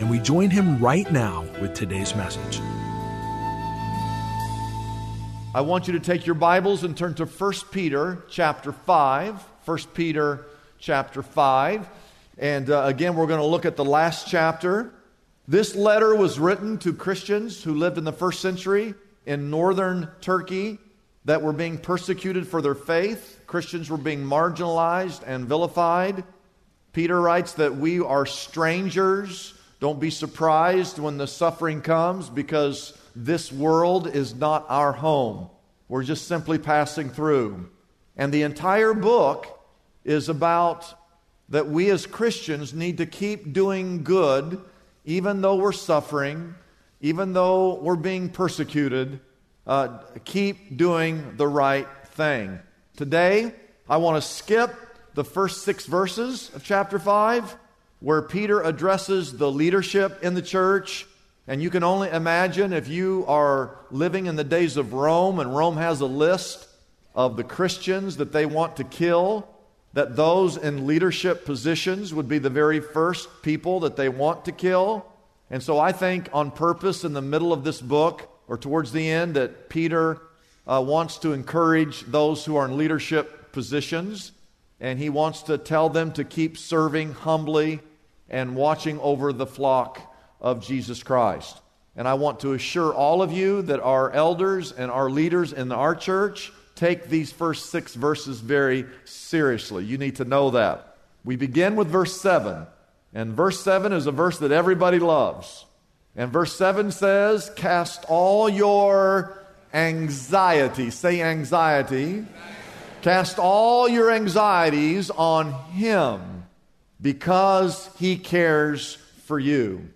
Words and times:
and 0.00 0.08
we 0.08 0.18
join 0.18 0.48
him 0.48 0.78
right 0.78 1.10
now 1.12 1.42
with 1.60 1.74
today's 1.74 2.16
message. 2.16 2.58
I 5.54 5.60
want 5.60 5.86
you 5.86 5.92
to 5.92 6.00
take 6.00 6.24
your 6.24 6.34
Bibles 6.34 6.84
and 6.84 6.96
turn 6.96 7.14
to 7.14 7.26
1 7.26 7.52
Peter 7.70 8.24
chapter 8.30 8.72
5. 8.72 9.44
1 9.66 9.78
Peter 9.92 10.46
chapter 10.78 11.22
5. 11.22 11.88
And 12.38 12.70
uh, 12.70 12.84
again, 12.86 13.14
we're 13.14 13.26
going 13.26 13.40
to 13.40 13.46
look 13.46 13.66
at 13.66 13.76
the 13.76 13.84
last 13.84 14.26
chapter. 14.26 14.90
This 15.46 15.74
letter 15.74 16.14
was 16.14 16.38
written 16.38 16.78
to 16.78 16.94
Christians 16.94 17.62
who 17.62 17.74
lived 17.74 17.98
in 17.98 18.04
the 18.04 18.12
first 18.12 18.40
century 18.40 18.94
in 19.26 19.50
northern 19.50 20.08
Turkey 20.22 20.78
that 21.26 21.42
were 21.42 21.52
being 21.52 21.76
persecuted 21.76 22.48
for 22.48 22.62
their 22.62 22.74
faith. 22.74 23.40
Christians 23.46 23.90
were 23.90 23.98
being 23.98 24.24
marginalized 24.24 25.22
and 25.26 25.46
vilified. 25.46 26.24
Peter 26.94 27.20
writes 27.20 27.52
that 27.54 27.76
we 27.76 28.00
are 28.00 28.24
strangers. 28.24 29.59
Don't 29.80 29.98
be 29.98 30.10
surprised 30.10 30.98
when 30.98 31.16
the 31.16 31.26
suffering 31.26 31.80
comes 31.80 32.28
because 32.28 32.96
this 33.16 33.50
world 33.50 34.06
is 34.06 34.34
not 34.34 34.66
our 34.68 34.92
home. 34.92 35.48
We're 35.88 36.04
just 36.04 36.28
simply 36.28 36.58
passing 36.58 37.08
through. 37.08 37.68
And 38.16 38.32
the 38.32 38.42
entire 38.42 38.92
book 38.92 39.46
is 40.04 40.28
about 40.28 40.94
that 41.48 41.68
we 41.68 41.90
as 41.90 42.06
Christians 42.06 42.74
need 42.74 42.98
to 42.98 43.06
keep 43.06 43.52
doing 43.52 44.04
good 44.04 44.60
even 45.04 45.40
though 45.40 45.56
we're 45.56 45.72
suffering, 45.72 46.54
even 47.00 47.32
though 47.32 47.74
we're 47.74 47.96
being 47.96 48.28
persecuted. 48.28 49.20
Uh, 49.66 49.98
keep 50.24 50.76
doing 50.76 51.36
the 51.36 51.48
right 51.48 51.88
thing. 52.08 52.58
Today, 52.96 53.54
I 53.88 53.96
want 53.96 54.22
to 54.22 54.28
skip 54.28 54.74
the 55.14 55.24
first 55.24 55.62
six 55.62 55.86
verses 55.86 56.50
of 56.54 56.62
chapter 56.62 56.98
5, 56.98 57.56
where 58.00 58.22
Peter 58.22 58.62
addresses 58.62 59.36
the 59.36 59.50
leadership 59.50 60.22
in 60.22 60.34
the 60.34 60.42
church. 60.42 61.06
And 61.46 61.62
you 61.62 61.70
can 61.70 61.84
only 61.84 62.08
imagine 62.08 62.72
if 62.72 62.88
you 62.88 63.24
are 63.28 63.78
living 63.90 64.26
in 64.26 64.36
the 64.36 64.44
days 64.44 64.76
of 64.76 64.92
Rome, 64.92 65.38
and 65.38 65.54
Rome 65.54 65.76
has 65.76 66.00
a 66.00 66.06
list 66.06 66.68
of 67.14 67.36
the 67.36 67.44
Christians 67.44 68.16
that 68.16 68.32
they 68.32 68.46
want 68.46 68.76
to 68.76 68.84
kill, 68.84 69.48
that 69.92 70.16
those 70.16 70.56
in 70.56 70.86
leadership 70.86 71.44
positions 71.44 72.14
would 72.14 72.28
be 72.28 72.38
the 72.38 72.50
very 72.50 72.80
first 72.80 73.28
people 73.42 73.80
that 73.80 73.96
they 73.96 74.08
want 74.08 74.44
to 74.44 74.52
kill. 74.52 75.06
And 75.50 75.62
so 75.62 75.78
I 75.78 75.92
think 75.92 76.28
on 76.32 76.52
purpose 76.52 77.04
in 77.04 77.12
the 77.12 77.22
middle 77.22 77.52
of 77.52 77.64
this 77.64 77.80
book, 77.80 78.28
or 78.46 78.56
towards 78.56 78.92
the 78.92 79.10
end, 79.10 79.34
that 79.34 79.68
Peter 79.68 80.20
uh, 80.66 80.82
wants 80.86 81.18
to 81.18 81.32
encourage 81.32 82.02
those 82.02 82.44
who 82.44 82.56
are 82.56 82.66
in 82.66 82.78
leadership 82.78 83.52
positions 83.52 84.32
and 84.80 84.98
he 84.98 85.10
wants 85.10 85.42
to 85.42 85.58
tell 85.58 85.88
them 85.88 86.12
to 86.12 86.24
keep 86.24 86.56
serving 86.56 87.12
humbly 87.12 87.80
and 88.30 88.56
watching 88.56 88.98
over 89.00 89.32
the 89.32 89.46
flock 89.46 90.00
of 90.40 90.64
Jesus 90.64 91.02
Christ. 91.02 91.60
And 91.96 92.06
I 92.06 92.14
want 92.14 92.40
to 92.40 92.52
assure 92.52 92.94
all 92.94 93.20
of 93.22 93.32
you 93.32 93.62
that 93.62 93.80
our 93.80 94.10
elders 94.12 94.72
and 94.72 94.90
our 94.90 95.10
leaders 95.10 95.52
in 95.52 95.72
our 95.72 95.94
church 95.94 96.52
take 96.76 97.08
these 97.08 97.32
first 97.32 97.70
six 97.70 97.94
verses 97.94 98.40
very 98.40 98.86
seriously. 99.04 99.84
You 99.84 99.98
need 99.98 100.16
to 100.16 100.24
know 100.24 100.50
that. 100.50 100.96
We 101.24 101.36
begin 101.36 101.76
with 101.76 101.88
verse 101.88 102.18
7. 102.20 102.66
And 103.12 103.34
verse 103.34 103.60
7 103.60 103.92
is 103.92 104.06
a 104.06 104.12
verse 104.12 104.38
that 104.38 104.52
everybody 104.52 104.98
loves. 104.98 105.66
And 106.16 106.32
verse 106.32 106.56
7 106.56 106.92
says, 106.92 107.50
Cast 107.56 108.04
all 108.08 108.48
your 108.48 109.44
anxiety. 109.74 110.90
Say 110.90 111.20
anxiety 111.20 112.24
Cast 113.02 113.38
all 113.38 113.88
your 113.88 114.10
anxieties 114.10 115.10
on 115.10 115.52
Him 115.70 116.39
because 117.00 117.90
He 117.98 118.16
cares 118.16 118.96
for 119.24 119.38
you. 119.38 119.88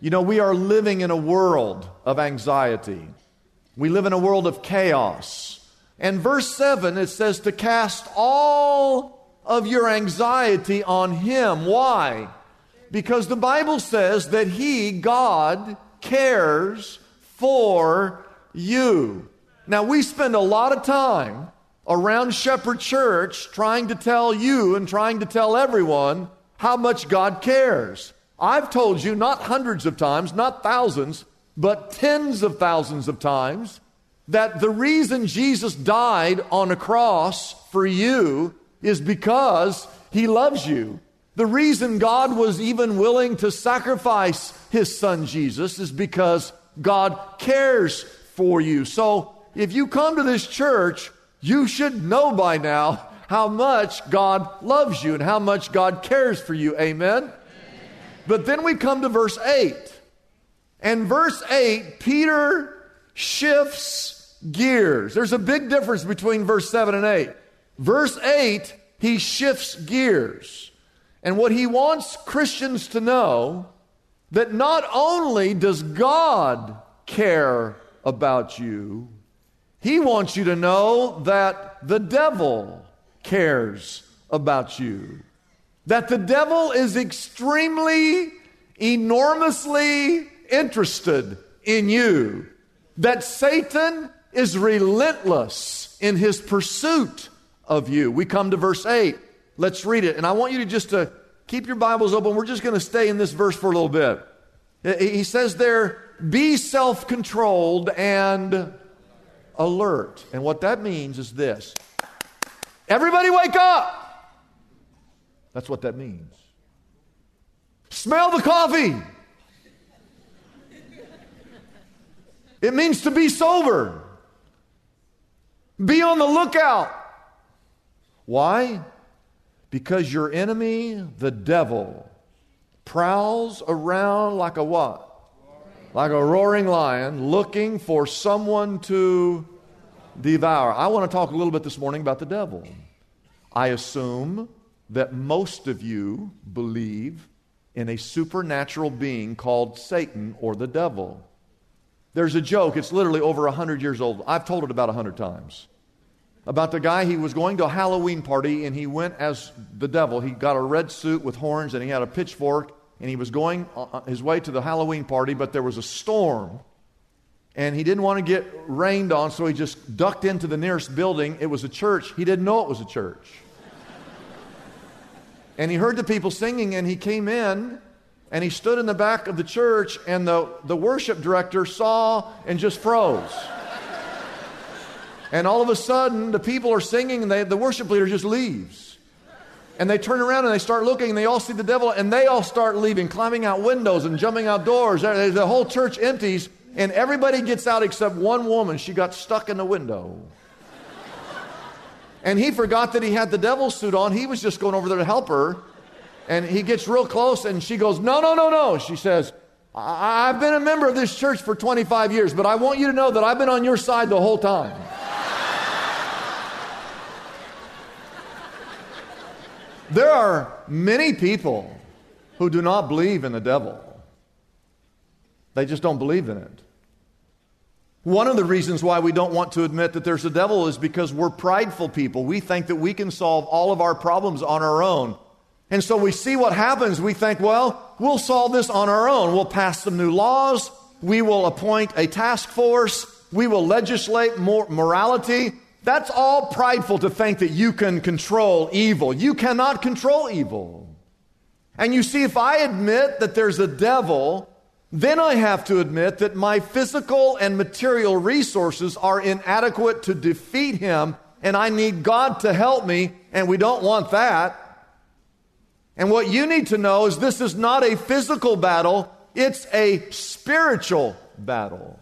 You 0.00 0.10
know, 0.10 0.22
we 0.22 0.40
are 0.40 0.54
living 0.54 1.00
in 1.00 1.10
a 1.10 1.16
world 1.16 1.88
of 2.04 2.18
anxiety. 2.18 3.06
We 3.76 3.88
live 3.88 4.06
in 4.06 4.12
a 4.12 4.18
world 4.18 4.46
of 4.46 4.62
chaos. 4.62 5.66
And 5.98 6.20
verse 6.20 6.54
7, 6.56 6.98
it 6.98 7.06
says 7.06 7.40
to 7.40 7.52
cast 7.52 8.08
all 8.16 9.30
of 9.44 9.66
your 9.66 9.88
anxiety 9.88 10.82
on 10.82 11.12
Him. 11.12 11.66
Why? 11.66 12.28
Because 12.90 13.28
the 13.28 13.36
Bible 13.36 13.80
says 13.80 14.30
that 14.30 14.48
He, 14.48 14.92
God, 14.92 15.76
cares 16.00 16.98
for 17.36 18.26
you. 18.52 19.28
Now, 19.66 19.84
we 19.84 20.02
spend 20.02 20.34
a 20.34 20.40
lot 20.40 20.76
of 20.76 20.82
time 20.82 21.48
around 21.86 22.34
Shepherd 22.34 22.80
Church 22.80 23.50
trying 23.52 23.88
to 23.88 23.94
tell 23.94 24.34
you 24.34 24.76
and 24.76 24.88
trying 24.88 25.20
to 25.20 25.26
tell 25.26 25.56
everyone 25.56 26.28
how 26.62 26.76
much 26.76 27.08
God 27.08 27.42
cares. 27.42 28.12
I've 28.38 28.70
told 28.70 29.02
you 29.02 29.16
not 29.16 29.42
hundreds 29.42 29.84
of 29.84 29.96
times, 29.96 30.32
not 30.32 30.62
thousands, 30.62 31.24
but 31.56 31.90
tens 31.90 32.44
of 32.44 32.60
thousands 32.60 33.08
of 33.08 33.18
times 33.18 33.80
that 34.28 34.60
the 34.60 34.70
reason 34.70 35.26
Jesus 35.26 35.74
died 35.74 36.40
on 36.52 36.70
a 36.70 36.76
cross 36.76 37.68
for 37.72 37.84
you 37.84 38.54
is 38.80 39.00
because 39.00 39.88
he 40.12 40.28
loves 40.28 40.64
you. 40.64 41.00
The 41.34 41.46
reason 41.46 41.98
God 41.98 42.36
was 42.36 42.60
even 42.60 42.96
willing 42.96 43.36
to 43.38 43.50
sacrifice 43.50 44.56
his 44.70 44.96
son 44.96 45.26
Jesus 45.26 45.80
is 45.80 45.90
because 45.90 46.52
God 46.80 47.18
cares 47.38 48.04
for 48.36 48.60
you. 48.60 48.84
So 48.84 49.34
if 49.56 49.72
you 49.72 49.88
come 49.88 50.14
to 50.14 50.22
this 50.22 50.46
church 50.46 51.10
you 51.40 51.66
should 51.66 52.04
know 52.04 52.30
by 52.30 52.58
now 52.58 53.08
how 53.32 53.48
much 53.48 54.10
God 54.10 54.62
loves 54.62 55.02
you 55.02 55.14
and 55.14 55.22
how 55.22 55.38
much 55.38 55.72
God 55.72 56.02
cares 56.02 56.38
for 56.38 56.52
you. 56.52 56.78
Amen? 56.78 57.22
Amen? 57.22 57.32
But 58.26 58.44
then 58.44 58.62
we 58.62 58.74
come 58.74 59.00
to 59.00 59.08
verse 59.08 59.38
8. 59.38 59.74
And 60.80 61.06
verse 61.06 61.42
8, 61.50 61.98
Peter 61.98 62.90
shifts 63.14 64.36
gears. 64.50 65.14
There's 65.14 65.32
a 65.32 65.38
big 65.38 65.70
difference 65.70 66.04
between 66.04 66.44
verse 66.44 66.68
7 66.68 66.94
and 66.94 67.06
8. 67.06 67.30
Verse 67.78 68.18
8, 68.18 68.74
he 68.98 69.16
shifts 69.16 69.76
gears. 69.76 70.70
And 71.22 71.38
what 71.38 71.52
he 71.52 71.66
wants 71.66 72.18
Christians 72.26 72.88
to 72.88 73.00
know 73.00 73.66
that 74.32 74.52
not 74.52 74.84
only 74.92 75.54
does 75.54 75.82
God 75.82 76.76
care 77.06 77.76
about 78.04 78.58
you, 78.58 79.08
he 79.80 80.00
wants 80.00 80.36
you 80.36 80.44
to 80.44 80.54
know 80.54 81.20
that 81.20 81.88
the 81.88 81.98
devil 81.98 82.81
cares 83.22 84.02
about 84.30 84.78
you. 84.78 85.20
That 85.86 86.08
the 86.08 86.18
devil 86.18 86.70
is 86.70 86.96
extremely, 86.96 88.32
enormously 88.76 90.28
interested 90.50 91.38
in 91.64 91.88
you. 91.88 92.46
That 92.98 93.24
Satan 93.24 94.10
is 94.32 94.56
relentless 94.56 95.96
in 96.00 96.16
his 96.16 96.40
pursuit 96.40 97.28
of 97.64 97.88
you. 97.88 98.10
We 98.10 98.24
come 98.24 98.50
to 98.50 98.56
verse 98.56 98.86
8. 98.86 99.16
Let's 99.56 99.84
read 99.84 100.04
it. 100.04 100.16
And 100.16 100.26
I 100.26 100.32
want 100.32 100.52
you 100.52 100.58
to 100.58 100.66
just 100.66 100.90
to 100.90 101.12
keep 101.46 101.66
your 101.66 101.76
Bibles 101.76 102.14
open. 102.14 102.34
We're 102.34 102.46
just 102.46 102.62
going 102.62 102.74
to 102.74 102.80
stay 102.80 103.08
in 103.08 103.18
this 103.18 103.32
verse 103.32 103.56
for 103.56 103.70
a 103.70 103.74
little 103.74 103.88
bit. 103.88 104.26
He 104.98 105.22
says 105.22 105.56
there, 105.56 106.02
be 106.28 106.56
self 106.56 107.06
controlled 107.06 107.88
and 107.90 108.72
alert. 109.56 110.24
And 110.32 110.42
what 110.42 110.62
that 110.62 110.82
means 110.82 111.18
is 111.18 111.32
this 111.32 111.74
Everybody 112.92 113.30
wake 113.30 113.56
up! 113.56 114.44
That's 115.54 115.66
what 115.66 115.80
that 115.80 115.96
means. 115.96 116.34
Smell 117.88 118.36
the 118.36 118.42
coffee! 118.42 118.94
It 122.60 122.74
means 122.74 123.00
to 123.00 123.10
be 123.10 123.30
sober. 123.30 124.02
Be 125.82 126.02
on 126.02 126.18
the 126.18 126.26
lookout. 126.26 126.92
Why? 128.26 128.82
Because 129.70 130.12
your 130.12 130.30
enemy, 130.30 131.02
the 131.16 131.30
devil, 131.30 132.10
prowls 132.84 133.62
around 133.66 134.36
like 134.36 134.58
a 134.58 134.64
what? 134.64 135.08
Like 135.94 136.10
a 136.10 136.22
roaring 136.22 136.66
lion 136.66 137.28
looking 137.28 137.78
for 137.78 138.06
someone 138.06 138.80
to 138.80 139.48
devour. 140.20 140.74
I 140.74 140.88
want 140.88 141.10
to 141.10 141.14
talk 141.14 141.30
a 141.30 141.34
little 141.34 141.50
bit 141.50 141.62
this 141.62 141.78
morning 141.78 142.02
about 142.02 142.18
the 142.18 142.26
devil. 142.26 142.62
I 143.54 143.68
assume 143.68 144.48
that 144.90 145.12
most 145.12 145.68
of 145.68 145.82
you 145.82 146.32
believe 146.52 147.28
in 147.74 147.88
a 147.88 147.96
supernatural 147.96 148.90
being 148.90 149.36
called 149.36 149.78
Satan 149.78 150.36
or 150.40 150.54
the 150.54 150.66
devil. 150.66 151.26
There's 152.14 152.34
a 152.34 152.42
joke, 152.42 152.76
it's 152.76 152.92
literally 152.92 153.20
over 153.20 153.44
100 153.44 153.80
years 153.80 154.00
old. 154.00 154.22
I've 154.26 154.44
told 154.44 154.64
it 154.64 154.70
about 154.70 154.88
100 154.88 155.16
times. 155.16 155.68
About 156.44 156.72
the 156.72 156.80
guy, 156.80 157.04
he 157.04 157.16
was 157.16 157.34
going 157.34 157.58
to 157.58 157.64
a 157.64 157.68
Halloween 157.68 158.20
party 158.20 158.66
and 158.66 158.74
he 158.74 158.86
went 158.86 159.14
as 159.18 159.52
the 159.78 159.88
devil. 159.88 160.20
He 160.20 160.32
got 160.32 160.56
a 160.56 160.60
red 160.60 160.90
suit 160.90 161.22
with 161.22 161.36
horns 161.36 161.74
and 161.74 161.82
he 161.82 161.88
had 161.88 162.02
a 162.02 162.06
pitchfork 162.06 162.76
and 163.00 163.08
he 163.08 163.16
was 163.16 163.30
going 163.30 163.68
uh, 163.76 163.82
uh, 163.84 164.00
his 164.02 164.22
way 164.22 164.40
to 164.40 164.50
the 164.50 164.60
Halloween 164.60 165.04
party, 165.04 165.34
but 165.34 165.52
there 165.52 165.62
was 165.62 165.78
a 165.78 165.82
storm 165.82 166.60
and 167.54 167.76
he 167.76 167.84
didn't 167.84 168.02
want 168.02 168.18
to 168.18 168.22
get 168.22 168.46
rained 168.66 169.12
on, 169.12 169.30
so 169.30 169.44
he 169.46 169.52
just 169.52 169.96
ducked 169.96 170.24
into 170.24 170.46
the 170.46 170.56
nearest 170.56 170.94
building. 170.94 171.36
It 171.40 171.46
was 171.46 171.64
a 171.64 171.68
church. 171.68 172.12
He 172.16 172.24
didn't 172.24 172.44
know 172.44 172.62
it 172.62 172.68
was 172.68 172.80
a 172.80 172.86
church. 172.86 173.32
and 175.58 175.70
he 175.70 175.76
heard 175.76 175.96
the 175.96 176.04
people 176.04 176.30
singing 176.30 176.74
and 176.74 176.86
he 176.86 176.96
came 176.96 177.28
in 177.28 177.78
and 178.32 178.42
he 178.42 178.48
stood 178.48 178.78
in 178.78 178.86
the 178.86 178.94
back 178.94 179.28
of 179.28 179.36
the 179.36 179.44
church, 179.44 179.98
and 180.06 180.26
the, 180.26 180.48
the 180.64 180.74
worship 180.74 181.20
director 181.20 181.66
saw 181.66 182.32
and 182.46 182.58
just 182.58 182.78
froze. 182.78 183.30
and 185.30 185.46
all 185.46 185.60
of 185.60 185.68
a 185.68 185.76
sudden, 185.76 186.30
the 186.32 186.40
people 186.40 186.72
are 186.72 186.80
singing, 186.80 187.22
and 187.22 187.30
they, 187.30 187.44
the 187.44 187.58
worship 187.58 187.90
leader 187.90 188.06
just 188.06 188.24
leaves. 188.24 188.96
And 189.78 189.88
they 189.88 189.98
turn 189.98 190.22
around 190.22 190.46
and 190.46 190.54
they 190.54 190.58
start 190.58 190.84
looking, 190.84 191.10
and 191.10 191.18
they 191.18 191.26
all 191.26 191.40
see 191.40 191.52
the 191.52 191.62
devil, 191.62 191.90
and 191.90 192.10
they 192.10 192.26
all 192.26 192.42
start 192.42 192.78
leaving, 192.78 193.06
climbing 193.06 193.44
out 193.44 193.60
windows 193.60 194.06
and 194.06 194.18
jumping 194.18 194.46
out 194.46 194.64
doors. 194.64 195.02
The 195.02 195.46
whole 195.46 195.66
church 195.66 195.98
empties, 195.98 196.48
and 196.74 196.92
everybody 196.92 197.42
gets 197.42 197.66
out 197.66 197.82
except 197.82 198.14
one 198.14 198.46
woman. 198.46 198.78
She 198.78 198.92
got 198.92 199.14
stuck 199.14 199.48
in 199.48 199.56
the 199.56 199.64
window. 199.64 200.20
And 202.24 202.38
he 202.38 202.50
forgot 202.52 202.92
that 202.92 203.02
he 203.02 203.12
had 203.12 203.30
the 203.30 203.38
devil 203.38 203.70
suit 203.70 203.94
on. 203.94 204.12
He 204.12 204.26
was 204.26 204.40
just 204.40 204.60
going 204.60 204.74
over 204.74 204.88
there 204.88 204.98
to 204.98 205.04
help 205.04 205.28
her. 205.28 205.56
And 206.28 206.44
he 206.44 206.62
gets 206.62 206.86
real 206.86 207.06
close, 207.06 207.44
and 207.44 207.62
she 207.62 207.76
goes, 207.76 207.98
No, 207.98 208.20
no, 208.20 208.34
no, 208.34 208.48
no. 208.48 208.78
She 208.78 208.94
says, 208.94 209.32
I've 209.74 210.38
been 210.38 210.54
a 210.54 210.60
member 210.60 210.88
of 210.88 210.94
this 210.94 211.16
church 211.16 211.42
for 211.42 211.54
25 211.54 212.12
years, 212.12 212.32
but 212.32 212.46
I 212.46 212.54
want 212.56 212.78
you 212.78 212.86
to 212.86 212.92
know 212.92 213.10
that 213.10 213.24
I've 213.24 213.38
been 213.38 213.48
on 213.48 213.64
your 213.64 213.76
side 213.76 214.08
the 214.08 214.20
whole 214.20 214.38
time. 214.38 214.80
there 219.90 220.10
are 220.10 220.52
many 220.68 221.14
people 221.14 221.74
who 222.38 222.50
do 222.50 222.62
not 222.62 222.82
believe 222.82 223.24
in 223.24 223.32
the 223.32 223.40
devil, 223.40 223.82
they 225.54 225.66
just 225.66 225.82
don't 225.82 225.98
believe 225.98 226.28
in 226.28 226.36
it. 226.36 226.61
One 228.04 228.26
of 228.26 228.34
the 228.36 228.44
reasons 228.44 228.82
why 228.82 228.98
we 228.98 229.12
don't 229.12 229.32
want 229.32 229.52
to 229.52 229.64
admit 229.64 229.92
that 229.92 230.02
there's 230.02 230.24
a 230.24 230.30
devil 230.30 230.66
is 230.66 230.76
because 230.76 231.12
we're 231.12 231.30
prideful 231.30 231.88
people. 231.88 232.24
We 232.24 232.40
think 232.40 232.66
that 232.66 232.76
we 232.76 232.94
can 232.94 233.12
solve 233.12 233.44
all 233.44 233.70
of 233.70 233.80
our 233.80 233.94
problems 233.94 234.42
on 234.42 234.62
our 234.62 234.82
own. 234.82 235.16
And 235.70 235.84
so 235.84 235.96
we 235.96 236.10
see 236.10 236.34
what 236.34 236.52
happens. 236.52 237.00
We 237.00 237.14
think, 237.14 237.38
well, 237.38 237.94
we'll 238.00 238.18
solve 238.18 238.52
this 238.52 238.68
on 238.68 238.88
our 238.88 239.08
own. 239.08 239.32
We'll 239.32 239.44
pass 239.44 239.84
some 239.84 239.96
new 239.96 240.10
laws. 240.10 240.70
We 241.00 241.22
will 241.22 241.46
appoint 241.46 241.92
a 241.96 242.08
task 242.08 242.48
force. 242.48 243.06
We 243.30 243.46
will 243.46 243.66
legislate 243.66 244.36
more 244.36 244.68
morality. 244.68 245.52
That's 245.84 246.10
all 246.10 246.46
prideful 246.46 246.98
to 246.98 247.10
think 247.10 247.38
that 247.38 247.50
you 247.50 247.72
can 247.72 248.00
control 248.00 248.68
evil. 248.72 249.14
You 249.14 249.34
cannot 249.34 249.80
control 249.80 250.28
evil. 250.28 250.94
And 251.78 251.94
you 251.94 252.02
see, 252.02 252.24
if 252.24 252.36
I 252.36 252.58
admit 252.58 253.20
that 253.20 253.34
there's 253.34 253.58
a 253.58 253.66
devil, 253.66 254.51
then 254.92 255.18
I 255.18 255.36
have 255.36 255.64
to 255.64 255.80
admit 255.80 256.18
that 256.18 256.36
my 256.36 256.60
physical 256.60 257.38
and 257.38 257.56
material 257.56 258.14
resources 258.14 258.98
are 258.98 259.18
inadequate 259.18 260.02
to 260.04 260.14
defeat 260.14 260.76
him, 260.76 261.16
and 261.42 261.56
I 261.56 261.70
need 261.70 262.02
God 262.02 262.40
to 262.40 262.52
help 262.52 262.86
me, 262.86 263.12
and 263.32 263.48
we 263.48 263.56
don't 263.56 263.82
want 263.82 264.10
that. 264.10 264.58
And 265.96 266.10
what 266.10 266.28
you 266.28 266.46
need 266.46 266.68
to 266.68 266.78
know 266.78 267.06
is 267.06 267.18
this 267.18 267.40
is 267.40 267.54
not 267.54 267.82
a 267.82 267.96
physical 267.96 268.54
battle, 268.54 269.10
it's 269.34 269.66
a 269.72 270.10
spiritual 270.10 271.16
battle. 271.38 271.98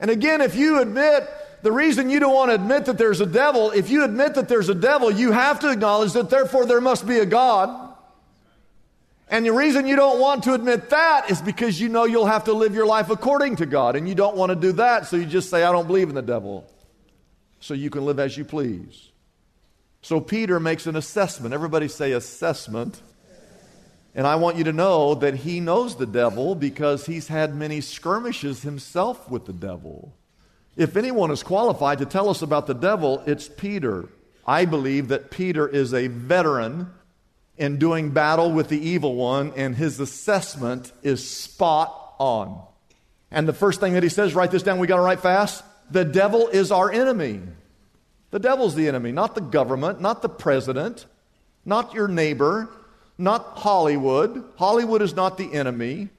And 0.00 0.10
again, 0.10 0.40
if 0.40 0.56
you 0.56 0.80
admit 0.80 1.28
the 1.62 1.72
reason 1.72 2.08
you 2.08 2.20
don't 2.20 2.34
want 2.34 2.50
to 2.50 2.54
admit 2.54 2.86
that 2.86 2.96
there's 2.96 3.20
a 3.20 3.26
devil, 3.26 3.70
if 3.70 3.90
you 3.90 4.02
admit 4.02 4.34
that 4.34 4.48
there's 4.48 4.70
a 4.70 4.74
devil, 4.74 5.10
you 5.10 5.32
have 5.32 5.60
to 5.60 5.70
acknowledge 5.70 6.14
that 6.14 6.30
therefore 6.30 6.64
there 6.64 6.80
must 6.80 7.06
be 7.06 7.18
a 7.18 7.26
God. 7.26 7.85
And 9.28 9.44
the 9.44 9.52
reason 9.52 9.86
you 9.86 9.96
don't 9.96 10.20
want 10.20 10.44
to 10.44 10.54
admit 10.54 10.90
that 10.90 11.30
is 11.30 11.42
because 11.42 11.80
you 11.80 11.88
know 11.88 12.04
you'll 12.04 12.26
have 12.26 12.44
to 12.44 12.52
live 12.52 12.74
your 12.74 12.86
life 12.86 13.10
according 13.10 13.56
to 13.56 13.66
God, 13.66 13.96
and 13.96 14.08
you 14.08 14.14
don't 14.14 14.36
want 14.36 14.50
to 14.50 14.56
do 14.56 14.72
that, 14.72 15.06
so 15.06 15.16
you 15.16 15.26
just 15.26 15.50
say, 15.50 15.64
I 15.64 15.72
don't 15.72 15.86
believe 15.86 16.08
in 16.08 16.14
the 16.14 16.22
devil, 16.22 16.64
so 17.58 17.74
you 17.74 17.90
can 17.90 18.04
live 18.04 18.20
as 18.20 18.36
you 18.36 18.44
please. 18.44 19.10
So 20.02 20.20
Peter 20.20 20.60
makes 20.60 20.86
an 20.86 20.94
assessment. 20.94 21.54
Everybody 21.54 21.88
say 21.88 22.12
assessment. 22.12 23.02
And 24.14 24.26
I 24.26 24.36
want 24.36 24.56
you 24.56 24.64
to 24.64 24.72
know 24.72 25.14
that 25.16 25.34
he 25.34 25.58
knows 25.58 25.96
the 25.96 26.06
devil 26.06 26.54
because 26.54 27.06
he's 27.06 27.28
had 27.28 27.54
many 27.54 27.80
skirmishes 27.80 28.62
himself 28.62 29.28
with 29.28 29.44
the 29.44 29.52
devil. 29.52 30.14
If 30.76 30.96
anyone 30.96 31.30
is 31.30 31.42
qualified 31.42 31.98
to 31.98 32.06
tell 32.06 32.30
us 32.30 32.40
about 32.40 32.66
the 32.66 32.74
devil, 32.74 33.22
it's 33.26 33.48
Peter. 33.48 34.08
I 34.46 34.64
believe 34.64 35.08
that 35.08 35.30
Peter 35.30 35.66
is 35.66 35.92
a 35.92 36.06
veteran 36.06 36.92
in 37.58 37.78
doing 37.78 38.10
battle 38.10 38.52
with 38.52 38.68
the 38.68 38.78
evil 38.78 39.14
one, 39.14 39.52
and 39.56 39.74
his 39.74 39.98
assessment 40.00 40.92
is 41.02 41.28
spot 41.28 42.14
on. 42.18 42.62
And 43.30 43.48
the 43.48 43.52
first 43.52 43.80
thing 43.80 43.94
that 43.94 44.02
he 44.02 44.08
says, 44.08 44.34
write 44.34 44.50
this 44.50 44.62
down, 44.62 44.78
we 44.78 44.86
got 44.86 44.96
to 44.96 45.02
write 45.02 45.20
fast. 45.20 45.64
The 45.90 46.04
devil 46.04 46.48
is 46.48 46.70
our 46.70 46.90
enemy. 46.90 47.40
The 48.30 48.38
devil's 48.38 48.74
the 48.74 48.88
enemy, 48.88 49.12
not 49.12 49.34
the 49.34 49.40
government, 49.40 50.00
not 50.00 50.22
the 50.22 50.28
president, 50.28 51.06
not 51.64 51.94
your 51.94 52.08
neighbor, 52.08 52.68
not 53.18 53.58
Hollywood. 53.58 54.44
Hollywood 54.56 55.02
is 55.02 55.14
not 55.14 55.38
the 55.38 55.52
enemy. 55.52 56.10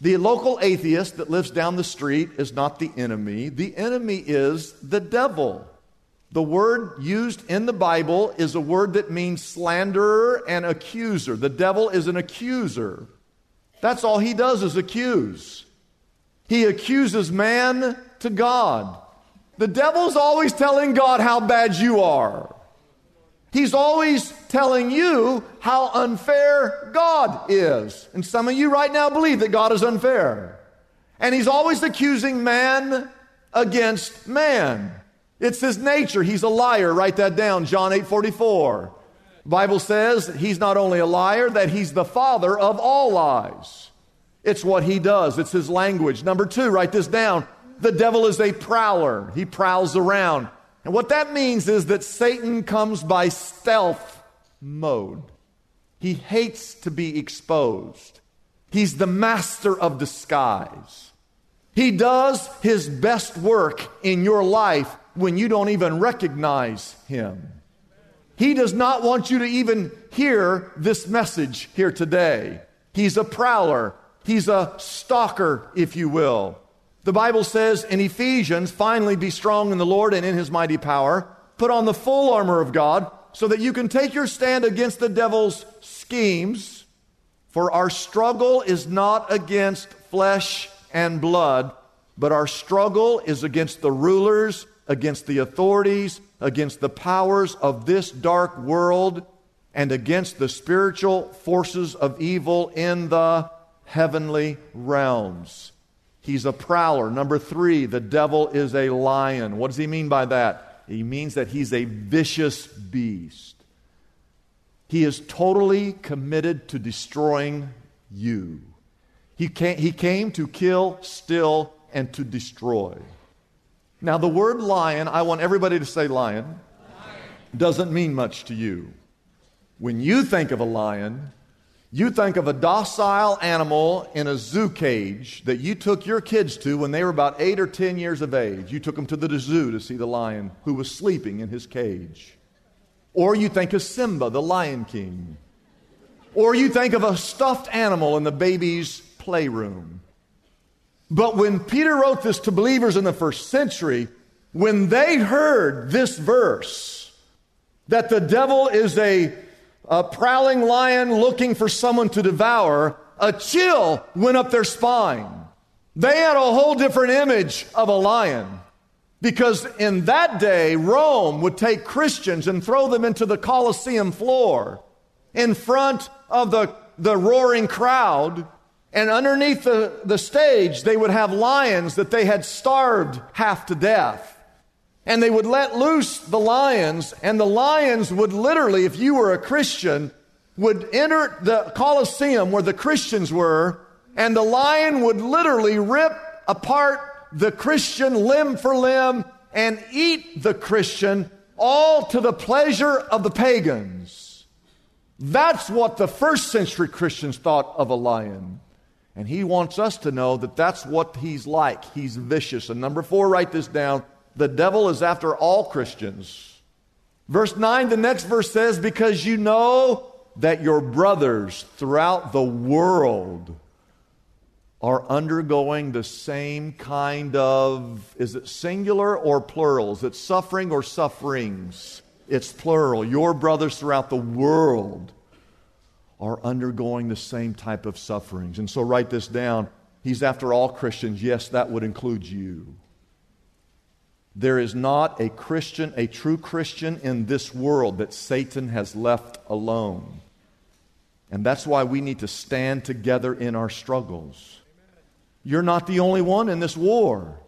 The 0.00 0.16
local 0.16 0.58
atheist 0.60 1.18
that 1.18 1.30
lives 1.30 1.50
down 1.50 1.76
the 1.76 1.84
street 1.84 2.30
is 2.36 2.52
not 2.52 2.78
the 2.78 2.90
enemy. 2.96 3.48
The 3.48 3.76
enemy 3.76 4.16
is 4.16 4.72
the 4.80 5.00
devil. 5.00 5.66
The 6.32 6.42
word 6.42 7.02
used 7.02 7.48
in 7.50 7.66
the 7.66 7.74
Bible 7.74 8.34
is 8.38 8.54
a 8.54 8.60
word 8.60 8.94
that 8.94 9.10
means 9.10 9.42
slanderer 9.42 10.42
and 10.48 10.64
accuser. 10.64 11.36
The 11.36 11.50
devil 11.50 11.90
is 11.90 12.08
an 12.08 12.16
accuser. 12.16 13.06
That's 13.82 14.02
all 14.02 14.18
he 14.18 14.32
does 14.32 14.62
is 14.62 14.76
accuse. 14.76 15.66
He 16.48 16.64
accuses 16.64 17.30
man 17.30 17.98
to 18.20 18.30
God. 18.30 18.98
The 19.58 19.68
devil's 19.68 20.16
always 20.16 20.54
telling 20.54 20.94
God 20.94 21.20
how 21.20 21.40
bad 21.40 21.76
you 21.76 22.00
are. 22.00 22.54
He's 23.52 23.74
always 23.74 24.32
telling 24.48 24.90
you 24.90 25.44
how 25.60 25.90
unfair 25.92 26.90
God 26.94 27.50
is. 27.50 28.08
And 28.14 28.24
some 28.24 28.48
of 28.48 28.54
you 28.54 28.70
right 28.70 28.90
now 28.90 29.10
believe 29.10 29.40
that 29.40 29.52
God 29.52 29.72
is 29.72 29.82
unfair. 29.82 30.58
And 31.20 31.34
he's 31.34 31.46
always 31.46 31.82
accusing 31.82 32.42
man 32.42 33.10
against 33.52 34.26
man. 34.26 34.92
It's 35.42 35.60
his 35.60 35.76
nature. 35.76 36.22
He's 36.22 36.44
a 36.44 36.48
liar. 36.48 36.94
Write 36.94 37.16
that 37.16 37.36
down. 37.36 37.66
John 37.66 37.92
8 37.92 38.06
44. 38.06 38.94
Bible 39.44 39.80
says 39.80 40.28
he's 40.36 40.60
not 40.60 40.76
only 40.76 41.00
a 41.00 41.06
liar, 41.06 41.50
that 41.50 41.68
he's 41.68 41.92
the 41.92 42.04
father 42.04 42.56
of 42.56 42.78
all 42.78 43.12
lies. 43.12 43.90
It's 44.44 44.64
what 44.64 44.84
he 44.84 45.00
does, 45.00 45.38
it's 45.38 45.52
his 45.52 45.68
language. 45.68 46.22
Number 46.22 46.46
two, 46.46 46.70
write 46.70 46.92
this 46.92 47.08
down. 47.08 47.46
The 47.80 47.92
devil 47.92 48.26
is 48.26 48.40
a 48.40 48.52
prowler, 48.52 49.32
he 49.34 49.44
prowls 49.44 49.96
around. 49.96 50.48
And 50.84 50.94
what 50.94 51.08
that 51.08 51.32
means 51.32 51.68
is 51.68 51.86
that 51.86 52.04
Satan 52.04 52.62
comes 52.62 53.02
by 53.02 53.28
stealth 53.28 54.22
mode. 54.60 55.22
He 55.98 56.14
hates 56.14 56.74
to 56.74 56.90
be 56.90 57.18
exposed. 57.18 58.20
He's 58.70 58.96
the 58.96 59.06
master 59.06 59.78
of 59.78 59.98
disguise. 59.98 61.10
He 61.74 61.90
does 61.90 62.48
his 62.62 62.88
best 62.88 63.36
work 63.36 63.88
in 64.04 64.24
your 64.24 64.44
life 64.44 64.96
when 65.14 65.36
you 65.36 65.48
don't 65.48 65.68
even 65.68 65.98
recognize 65.98 66.96
him. 67.08 67.52
He 68.36 68.54
does 68.54 68.72
not 68.72 69.02
want 69.02 69.30
you 69.30 69.38
to 69.40 69.44
even 69.44 69.92
hear 70.10 70.72
this 70.76 71.06
message 71.06 71.68
here 71.74 71.92
today. 71.92 72.60
He's 72.92 73.16
a 73.16 73.24
prowler, 73.24 73.94
he's 74.24 74.48
a 74.48 74.74
stalker, 74.78 75.70
if 75.74 75.96
you 75.96 76.08
will. 76.08 76.58
The 77.04 77.12
Bible 77.12 77.44
says 77.44 77.84
in 77.84 78.00
Ephesians, 78.00 78.70
finally 78.70 79.16
be 79.16 79.30
strong 79.30 79.72
in 79.72 79.78
the 79.78 79.86
Lord 79.86 80.14
and 80.14 80.24
in 80.24 80.36
his 80.36 80.50
mighty 80.50 80.78
power. 80.78 81.28
put 81.58 81.70
on 81.70 81.84
the 81.84 81.94
full 81.94 82.32
armor 82.32 82.60
of 82.60 82.72
God 82.72 83.08
so 83.32 83.46
that 83.48 83.60
you 83.60 83.72
can 83.72 83.88
take 83.88 84.14
your 84.14 84.26
stand 84.26 84.64
against 84.64 84.98
the 84.98 85.08
devil's 85.08 85.64
schemes. 85.80 86.84
For 87.50 87.70
our 87.70 87.90
struggle 87.90 88.62
is 88.62 88.86
not 88.86 89.32
against 89.32 89.88
flesh 90.10 90.68
and 90.92 91.20
blood, 91.20 91.72
but 92.18 92.32
our 92.32 92.46
struggle 92.46 93.20
is 93.20 93.44
against 93.44 93.80
the 93.80 93.92
rulers, 93.92 94.66
against 94.88 95.26
the 95.26 95.38
authorities, 95.38 96.20
against 96.40 96.80
the 96.80 96.88
powers 96.88 97.54
of 97.56 97.86
this 97.86 98.10
dark 98.10 98.58
world, 98.58 99.24
and 99.74 99.92
against 99.92 100.38
the 100.38 100.48
spiritual 100.48 101.32
forces 101.32 101.94
of 101.94 102.20
evil 102.20 102.68
in 102.70 103.08
the 103.08 103.50
heavenly 103.84 104.56
realms. 104.74 105.72
He's 106.20 106.44
a 106.44 106.52
prowler. 106.52 107.10
Number 107.10 107.38
three, 107.38 107.86
the 107.86 108.00
devil 108.00 108.48
is 108.48 108.74
a 108.74 108.90
lion. 108.90 109.56
What 109.56 109.68
does 109.68 109.76
he 109.76 109.86
mean 109.86 110.08
by 110.08 110.26
that? 110.26 110.84
He 110.86 111.02
means 111.02 111.34
that 111.34 111.48
he's 111.48 111.72
a 111.72 111.84
vicious 111.84 112.66
beast. 112.66 113.56
He 114.88 115.04
is 115.04 115.20
totally 115.20 115.94
committed 115.94 116.68
to 116.68 116.78
destroying 116.78 117.70
you. 118.10 118.60
He 119.36 119.48
came, 119.48 119.78
he 119.78 119.90
came 119.90 120.30
to 120.32 120.46
kill, 120.46 120.98
steal, 121.00 121.72
and 121.92 122.12
to 122.12 122.24
destroy. 122.24 122.98
Now, 124.04 124.18
the 124.18 124.28
word 124.28 124.60
lion, 124.60 125.06
I 125.06 125.22
want 125.22 125.40
everybody 125.40 125.78
to 125.78 125.84
say 125.84 126.08
lion, 126.08 126.44
lion. 126.44 126.58
doesn't 127.56 127.92
mean 127.92 128.14
much 128.14 128.44
to 128.46 128.54
you. 128.54 128.92
When 129.78 130.00
you 130.00 130.24
think 130.24 130.50
of 130.50 130.58
a 130.58 130.64
lion, 130.64 131.30
you 131.92 132.10
think 132.10 132.36
of 132.36 132.48
a 132.48 132.52
docile 132.52 133.38
animal 133.40 134.10
in 134.12 134.26
a 134.26 134.36
zoo 134.36 134.70
cage 134.70 135.44
that 135.44 135.58
you 135.58 135.76
took 135.76 136.04
your 136.04 136.20
kids 136.20 136.56
to 136.58 136.76
when 136.76 136.90
they 136.90 137.04
were 137.04 137.10
about 137.10 137.40
eight 137.40 137.60
or 137.60 137.68
ten 137.68 137.96
years 137.96 138.22
of 138.22 138.34
age. 138.34 138.72
You 138.72 138.80
took 138.80 138.96
them 138.96 139.06
to 139.06 139.16
the 139.16 139.38
zoo 139.38 139.70
to 139.70 139.78
see 139.78 139.96
the 139.96 140.06
lion 140.06 140.50
who 140.64 140.74
was 140.74 140.90
sleeping 140.90 141.38
in 141.38 141.48
his 141.48 141.68
cage. 141.68 142.36
Or 143.14 143.36
you 143.36 143.48
think 143.48 143.72
of 143.72 143.82
Simba, 143.82 144.30
the 144.30 144.42
Lion 144.42 144.84
King. 144.84 145.36
Or 146.34 146.56
you 146.56 146.70
think 146.70 146.94
of 146.94 147.04
a 147.04 147.16
stuffed 147.16 147.72
animal 147.72 148.16
in 148.16 148.24
the 148.24 148.32
baby's 148.32 149.00
playroom. 149.18 150.00
But 151.12 151.36
when 151.36 151.60
Peter 151.60 151.94
wrote 151.94 152.22
this 152.22 152.38
to 152.40 152.50
believers 152.50 152.96
in 152.96 153.04
the 153.04 153.12
first 153.12 153.48
century, 153.48 154.08
when 154.52 154.88
they 154.88 155.18
heard 155.18 155.90
this 155.90 156.18
verse, 156.18 157.14
that 157.88 158.08
the 158.08 158.20
devil 158.20 158.68
is 158.68 158.96
a 158.98 159.32
a 159.88 160.04
prowling 160.04 160.62
lion 160.62 161.12
looking 161.12 161.54
for 161.54 161.68
someone 161.68 162.08
to 162.10 162.22
devour, 162.22 162.96
a 163.18 163.32
chill 163.32 164.04
went 164.14 164.36
up 164.36 164.50
their 164.50 164.64
spine. 164.64 165.28
They 165.96 166.16
had 166.16 166.36
a 166.36 166.40
whole 166.40 166.74
different 166.74 167.12
image 167.12 167.66
of 167.74 167.88
a 167.88 167.96
lion. 167.96 168.60
Because 169.20 169.66
in 169.76 170.06
that 170.06 170.40
day, 170.40 170.74
Rome 170.76 171.42
would 171.42 171.56
take 171.56 171.84
Christians 171.84 172.48
and 172.48 172.64
throw 172.64 172.88
them 172.88 173.04
into 173.04 173.26
the 173.26 173.38
Colosseum 173.38 174.10
floor 174.10 174.82
in 175.34 175.54
front 175.54 176.08
of 176.28 176.50
the, 176.50 176.74
the 176.98 177.16
roaring 177.16 177.68
crowd. 177.68 178.46
And 178.92 179.08
underneath 179.08 179.64
the, 179.64 180.00
the 180.04 180.18
stage, 180.18 180.82
they 180.82 180.96
would 180.96 181.10
have 181.10 181.32
lions 181.32 181.94
that 181.94 182.10
they 182.10 182.26
had 182.26 182.44
starved 182.44 183.20
half 183.32 183.66
to 183.66 183.74
death. 183.74 184.38
And 185.06 185.22
they 185.22 185.30
would 185.30 185.46
let 185.46 185.76
loose 185.76 186.18
the 186.18 186.38
lions, 186.38 187.12
and 187.22 187.40
the 187.40 187.46
lions 187.46 188.12
would 188.12 188.32
literally, 188.32 188.84
if 188.84 188.98
you 188.98 189.14
were 189.14 189.32
a 189.32 189.38
Christian, 189.38 190.12
would 190.56 190.88
enter 190.92 191.38
the 191.42 191.72
Colosseum 191.74 192.52
where 192.52 192.62
the 192.62 192.74
Christians 192.74 193.32
were, 193.32 193.80
and 194.16 194.36
the 194.36 194.42
lion 194.42 195.00
would 195.00 195.16
literally 195.16 195.78
rip 195.78 196.12
apart 196.46 197.00
the 197.32 197.50
Christian 197.50 198.14
limb 198.14 198.56
for 198.56 198.76
limb 198.76 199.24
and 199.54 199.82
eat 199.90 200.42
the 200.42 200.54
Christian, 200.54 201.30
all 201.56 202.06
to 202.06 202.20
the 202.20 202.32
pleasure 202.32 202.98
of 202.98 203.22
the 203.22 203.30
pagans. 203.30 204.44
That's 205.18 205.70
what 205.70 205.96
the 205.96 206.08
first 206.08 206.52
century 206.52 206.88
Christians 206.88 207.38
thought 207.38 207.74
of 207.76 207.90
a 207.90 207.94
lion. 207.94 208.60
And 209.14 209.28
he 209.28 209.44
wants 209.44 209.78
us 209.78 209.98
to 209.98 210.12
know 210.12 210.36
that 210.38 210.56
that's 210.56 210.86
what 210.86 211.16
he's 211.16 211.46
like. 211.46 211.84
He's 211.92 212.16
vicious. 212.16 212.70
And 212.70 212.80
number 212.80 213.02
four, 213.02 213.28
write 213.28 213.52
this 213.52 213.66
down. 213.66 214.04
The 214.36 214.48
devil 214.48 214.88
is 214.88 215.02
after 215.02 215.36
all 215.36 215.64
Christians. 215.64 216.60
Verse 217.28 217.56
9, 217.56 217.90
the 217.90 217.96
next 217.96 218.24
verse 218.24 218.50
says, 218.50 218.78
Because 218.78 219.24
you 219.24 219.36
know 219.36 220.12
that 220.36 220.62
your 220.62 220.80
brothers 220.80 221.64
throughout 221.76 222.32
the 222.32 222.42
world 222.42 223.54
are 224.80 225.06
undergoing 225.08 225.92
the 225.92 226.02
same 226.02 226.72
kind 226.72 227.36
of, 227.36 228.14
is 228.18 228.34
it 228.34 228.48
singular 228.48 229.16
or 229.16 229.40
plural? 229.40 229.92
Is 229.92 230.02
it 230.02 230.16
suffering 230.16 230.72
or 230.72 230.82
sufferings? 230.82 232.02
It's 232.28 232.52
plural. 232.52 233.04
Your 233.04 233.34
brothers 233.34 233.78
throughout 233.78 234.10
the 234.10 234.16
world 234.16 235.12
are 236.22 236.38
undergoing 236.44 237.08
the 237.08 237.16
same 237.16 237.52
type 237.52 237.84
of 237.84 237.98
sufferings. 237.98 238.60
And 238.60 238.70
so 238.70 238.80
write 238.80 239.10
this 239.10 239.26
down. 239.26 239.68
He's 240.04 240.22
after 240.22 240.52
all 240.52 240.68
Christians. 240.68 241.20
Yes, 241.20 241.48
that 241.48 241.68
would 241.68 241.82
include 241.82 242.24
you. 242.24 242.76
There 244.36 244.60
is 244.60 244.72
not 244.72 245.20
a 245.20 245.28
Christian, 245.28 245.92
a 245.96 246.06
true 246.06 246.38
Christian 246.38 247.00
in 247.02 247.26
this 247.26 247.52
world 247.52 247.98
that 247.98 248.14
Satan 248.14 248.68
has 248.68 248.94
left 248.94 249.38
alone. 249.48 250.20
And 251.28 251.44
that's 251.44 251.66
why 251.66 251.82
we 251.82 252.00
need 252.00 252.20
to 252.20 252.28
stand 252.28 252.84
together 252.84 253.34
in 253.34 253.56
our 253.56 253.68
struggles. 253.68 254.60
You're 255.42 255.60
not 255.60 255.88
the 255.88 256.00
only 256.00 256.22
one 256.22 256.48
in 256.48 256.60
this 256.60 256.76
war. 256.76 257.40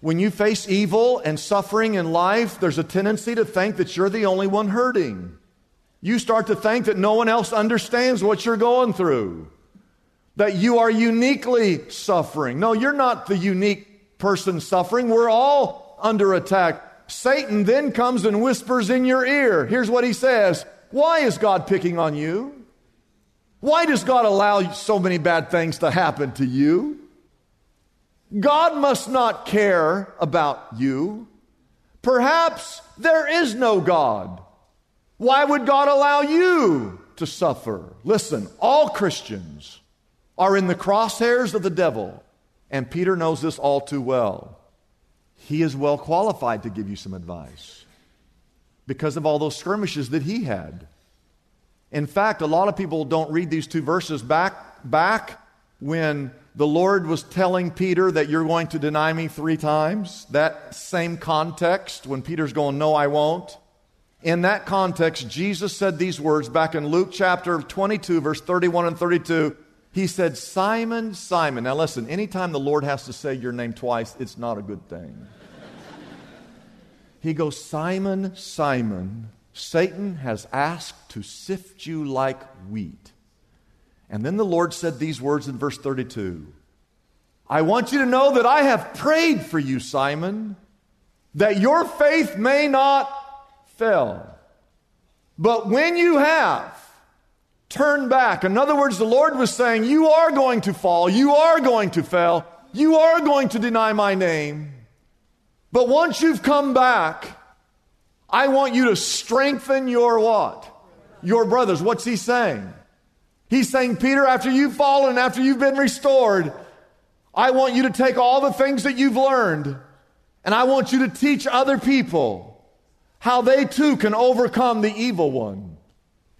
When 0.00 0.18
you 0.18 0.30
face 0.30 0.68
evil 0.68 1.20
and 1.20 1.38
suffering 1.38 1.94
in 1.94 2.10
life, 2.10 2.58
there's 2.58 2.78
a 2.78 2.84
tendency 2.84 3.36
to 3.36 3.44
think 3.44 3.76
that 3.76 3.96
you're 3.96 4.10
the 4.10 4.26
only 4.26 4.48
one 4.48 4.68
hurting. 4.68 5.36
You 6.00 6.18
start 6.18 6.46
to 6.46 6.56
think 6.56 6.86
that 6.86 6.96
no 6.96 7.14
one 7.14 7.28
else 7.28 7.52
understands 7.52 8.22
what 8.24 8.44
you're 8.44 8.56
going 8.56 8.94
through, 8.94 9.48
that 10.36 10.54
you 10.54 10.78
are 10.78 10.90
uniquely 10.90 11.90
suffering. 11.90 12.58
No, 12.58 12.72
you're 12.72 12.92
not 12.92 13.26
the 13.26 13.36
unique 13.36 14.18
person 14.18 14.60
suffering. 14.60 15.08
We're 15.08 15.28
all 15.28 15.98
under 16.00 16.32
attack. 16.34 16.82
Satan 17.06 17.64
then 17.64 17.92
comes 17.92 18.24
and 18.24 18.40
whispers 18.40 18.88
in 18.88 19.04
your 19.04 19.26
ear. 19.26 19.66
Here's 19.66 19.90
what 19.90 20.04
he 20.04 20.12
says 20.12 20.64
Why 20.90 21.20
is 21.20 21.38
God 21.38 21.66
picking 21.66 21.98
on 21.98 22.14
you? 22.14 22.64
Why 23.60 23.84
does 23.84 24.04
God 24.04 24.24
allow 24.24 24.72
so 24.72 24.98
many 24.98 25.18
bad 25.18 25.50
things 25.50 25.78
to 25.78 25.90
happen 25.90 26.32
to 26.32 26.46
you? 26.46 26.98
God 28.38 28.76
must 28.76 29.10
not 29.10 29.44
care 29.44 30.14
about 30.18 30.66
you. 30.78 31.26
Perhaps 32.00 32.80
there 32.96 33.42
is 33.42 33.54
no 33.54 33.80
God. 33.80 34.40
Why 35.20 35.44
would 35.44 35.66
God 35.66 35.88
allow 35.88 36.22
you 36.22 36.98
to 37.16 37.26
suffer? 37.26 37.92
Listen, 38.04 38.48
all 38.58 38.88
Christians 38.88 39.80
are 40.38 40.56
in 40.56 40.66
the 40.66 40.74
crosshairs 40.74 41.52
of 41.52 41.62
the 41.62 41.68
devil, 41.68 42.24
and 42.70 42.90
Peter 42.90 43.16
knows 43.16 43.42
this 43.42 43.58
all 43.58 43.82
too 43.82 44.00
well 44.00 44.56
he 45.46 45.62
is 45.62 45.74
well 45.74 45.98
qualified 45.98 46.62
to 46.62 46.70
give 46.70 46.88
you 46.88 46.96
some 46.96 47.14
advice 47.14 47.84
because 48.86 49.16
of 49.16 49.24
all 49.24 49.38
those 49.38 49.56
skirmishes 49.56 50.10
that 50.10 50.22
he 50.22 50.44
had. 50.44 50.86
In 51.90 52.06
fact, 52.06 52.42
a 52.42 52.46
lot 52.46 52.68
of 52.68 52.76
people 52.76 53.04
don't 53.04 53.32
read 53.32 53.50
these 53.50 53.66
two 53.66 53.82
verses 53.82 54.22
back, 54.22 54.54
back 54.84 55.44
when 55.80 56.30
the 56.54 56.66
Lord 56.66 57.06
was 57.06 57.22
telling 57.22 57.70
Peter 57.70 58.12
that 58.12 58.28
you're 58.28 58.44
going 58.44 58.68
to 58.68 58.78
deny 58.78 59.12
me 59.12 59.28
three 59.28 59.56
times. 59.56 60.26
That 60.30 60.74
same 60.74 61.16
context, 61.16 62.06
when 62.06 62.22
Peter's 62.22 62.52
going, 62.52 62.78
No, 62.78 62.94
I 62.94 63.06
won't. 63.06 63.56
In 64.22 64.42
that 64.42 64.66
context, 64.66 65.28
Jesus 65.28 65.74
said 65.74 65.98
these 65.98 66.20
words 66.20 66.50
back 66.50 66.74
in 66.74 66.86
Luke 66.86 67.08
chapter 67.10 67.58
22, 67.58 68.20
verse 68.20 68.40
31 68.40 68.88
and 68.88 68.98
32. 68.98 69.56
He 69.92 70.06
said, 70.06 70.36
Simon, 70.36 71.14
Simon. 71.14 71.64
Now 71.64 71.74
listen, 71.74 72.08
anytime 72.08 72.52
the 72.52 72.60
Lord 72.60 72.84
has 72.84 73.06
to 73.06 73.14
say 73.14 73.34
your 73.34 73.52
name 73.52 73.72
twice, 73.72 74.14
it's 74.20 74.36
not 74.36 74.58
a 74.58 74.62
good 74.62 74.86
thing. 74.88 75.26
he 77.20 77.32
goes, 77.32 77.62
Simon, 77.62 78.36
Simon, 78.36 79.30
Satan 79.54 80.16
has 80.16 80.46
asked 80.52 81.10
to 81.10 81.22
sift 81.22 81.86
you 81.86 82.04
like 82.04 82.42
wheat. 82.68 83.12
And 84.10 84.24
then 84.24 84.36
the 84.36 84.44
Lord 84.44 84.74
said 84.74 84.98
these 84.98 85.20
words 85.20 85.48
in 85.48 85.56
verse 85.56 85.78
32 85.78 86.46
I 87.48 87.62
want 87.62 87.90
you 87.90 88.00
to 88.00 88.06
know 88.06 88.34
that 88.34 88.46
I 88.46 88.62
have 88.62 88.94
prayed 88.94 89.40
for 89.40 89.58
you, 89.58 89.80
Simon, 89.80 90.56
that 91.34 91.58
your 91.58 91.84
faith 91.84 92.36
may 92.36 92.68
not 92.68 93.19
fail. 93.80 94.38
But 95.38 95.68
when 95.68 95.96
you 95.96 96.18
have, 96.18 96.78
turn 97.70 98.10
back. 98.10 98.44
In 98.44 98.58
other 98.58 98.76
words, 98.76 98.98
the 98.98 99.06
Lord 99.06 99.38
was 99.38 99.50
saying, 99.50 99.84
You 99.84 100.08
are 100.08 100.30
going 100.30 100.60
to 100.62 100.74
fall, 100.74 101.08
you 101.08 101.34
are 101.34 101.60
going 101.60 101.90
to 101.92 102.02
fail, 102.02 102.46
you 102.74 102.96
are 102.96 103.20
going 103.20 103.48
to 103.50 103.58
deny 103.58 103.94
my 103.94 104.14
name. 104.14 104.74
But 105.72 105.88
once 105.88 106.20
you've 106.20 106.42
come 106.42 106.74
back, 106.74 107.38
I 108.28 108.48
want 108.48 108.74
you 108.74 108.90
to 108.90 108.96
strengthen 108.96 109.88
your 109.88 110.20
what? 110.20 110.68
Your 111.22 111.46
brothers. 111.46 111.82
What's 111.82 112.04
he 112.04 112.16
saying? 112.16 112.70
He's 113.48 113.70
saying, 113.70 113.96
Peter, 113.96 114.26
after 114.26 114.50
you've 114.50 114.74
fallen, 114.76 115.16
after 115.16 115.40
you've 115.40 115.58
been 115.58 115.76
restored, 115.76 116.52
I 117.34 117.52
want 117.52 117.74
you 117.74 117.84
to 117.84 117.90
take 117.90 118.18
all 118.18 118.42
the 118.42 118.52
things 118.52 118.82
that 118.82 118.98
you've 118.98 119.16
learned 119.16 119.76
and 120.44 120.54
I 120.54 120.64
want 120.64 120.92
you 120.92 121.06
to 121.06 121.08
teach 121.08 121.46
other 121.46 121.78
people 121.78 122.49
how 123.20 123.42
they 123.42 123.64
too 123.64 123.96
can 123.96 124.14
overcome 124.14 124.80
the 124.80 124.92
evil 124.92 125.30
one. 125.30 125.76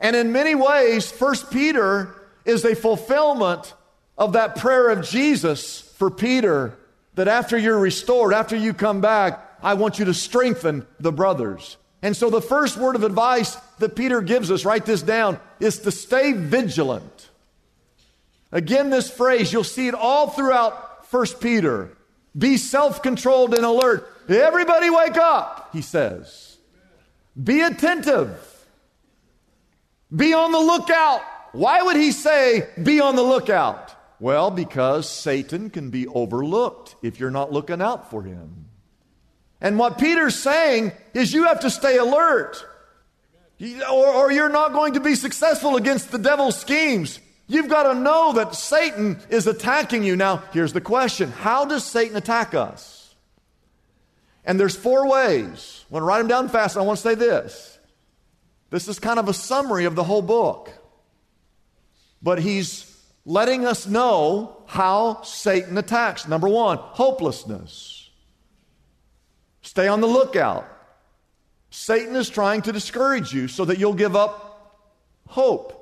And 0.01 0.17
in 0.17 0.33
many 0.33 0.55
ways, 0.55 1.11
First 1.11 1.51
Peter 1.51 2.15
is 2.45 2.65
a 2.65 2.75
fulfillment 2.75 3.75
of 4.19 4.33
that 4.33 4.57
prayer 4.57 4.89
of 4.89 5.07
Jesus 5.07 5.81
for 5.81 6.11
Peter 6.11 6.77
that 7.15 7.29
after 7.29 7.59
you're 7.59 7.79
restored, 7.79 8.33
after 8.33 8.57
you 8.57 8.73
come 8.73 9.01
back, 9.01 9.47
I 9.63 9.75
want 9.75 9.99
you 9.99 10.07
to 10.07 10.15
strengthen 10.15 10.87
the 10.99 11.13
brothers. 11.13 11.77
And 12.03 12.17
so 12.17 12.31
the 12.31 12.41
first 12.41 12.79
word 12.79 12.97
of 12.97 13.05
advice 13.05 13.57
that 13.79 13.95
Peter 13.95 14.23
gives 14.23 14.51
us, 14.51 14.65
write 14.65 14.87
this 14.87 15.03
down, 15.03 15.39
is 15.61 15.81
to 15.81 15.91
stay 15.91 16.33
vigilant. 16.33 17.29
Again, 18.53 18.89
this 18.89 19.11
phrase, 19.11 19.53
you'll 19.53 19.65
see 19.65 19.87
it 19.87 19.95
all 19.95 20.31
throughout 20.31 21.13
1 21.13 21.27
Peter. 21.41 21.97
Be 22.37 22.57
self 22.57 23.03
controlled 23.03 23.55
and 23.55 23.65
alert. 23.65 24.11
Everybody 24.29 24.89
wake 24.89 25.17
up, 25.19 25.71
he 25.73 25.83
says. 25.83 26.50
Be 27.43 27.61
attentive. 27.61 28.39
Be 30.15 30.35
on 30.35 30.53
the 30.53 30.59
lookout. 30.59 31.23
Why 31.53 31.83
would 31.83 31.97
he 31.97 32.13
say, 32.13 32.69
be 32.83 33.01
on 33.01 33.17
the 33.17 33.23
lookout? 33.23 33.95
Well, 34.19 34.51
because 34.51 35.09
Satan 35.09 35.71
can 35.71 35.91
be 35.91 36.07
overlooked 36.07 36.97
if 37.03 37.19
you're 37.19 37.31
not 37.31 37.53
looking 37.53 37.81
out 37.81 38.11
for 38.11 38.23
him. 38.23 38.67
And 39.61 39.79
what 39.79 39.99
Peter's 39.99 40.39
saying 40.39 40.93
is 41.15 41.33
you 41.33 41.45
have 41.45 41.61
to 41.61 41.71
stay 41.71 41.97
alert, 41.99 42.65
or, 43.91 44.07
or 44.07 44.33
you're 44.33 44.49
not 44.49 44.73
going 44.73 44.95
to 44.95 45.01
be 45.01 45.15
successful 45.15 45.77
against 45.77 46.11
the 46.11 46.19
devil's 46.19 46.59
schemes. 46.59 47.21
You've 47.47 47.69
got 47.69 47.93
to 47.93 47.99
know 47.99 48.33
that 48.35 48.55
Satan 48.55 49.21
is 49.29 49.47
attacking 49.47 50.05
you. 50.05 50.17
Now, 50.17 50.43
here's 50.53 50.73
the 50.73 50.81
question 50.81 51.31
How 51.31 51.65
does 51.65 51.85
Satan 51.85 52.17
attack 52.17 52.55
us? 52.55 53.00
And 54.45 54.59
there's 54.59 54.77
four 54.77 55.09
ways. 55.09 55.85
I 55.91 55.95
want 55.95 56.03
to 56.03 56.07
write 56.07 56.19
them 56.19 56.29
down 56.29 56.49
fast. 56.49 56.77
I 56.77 56.83
want 56.83 56.99
to 56.99 57.03
say 57.03 57.15
this. 57.15 57.79
This 58.71 58.89
is 58.89 58.99
kind 58.99 59.19
of 59.19 59.29
a 59.29 59.35
summary 59.35 59.85
of 59.85 59.95
the 59.95 60.05
whole 60.05 60.23
book. 60.23 60.73
But 62.23 62.39
he's 62.39 62.87
letting 63.25 63.67
us 63.67 63.87
know 63.87 64.63
how 64.67 65.23
Satan 65.23 65.77
attacks. 65.77 66.27
Number 66.27 66.49
one, 66.49 66.79
hopelessness. 66.79 68.11
Stay 69.63 69.89
on 69.89 70.01
the 70.01 70.07
lookout. 70.07 70.67
Satan 71.71 72.17
is 72.17 72.29
trying 72.29 72.63
to 72.63 72.73
discourage 72.73 73.33
you 73.33 73.49
so 73.49 73.65
that 73.65 73.79
you'll 73.79 73.95
give 73.95 74.17
up 74.17 74.51
hope. 75.29 75.77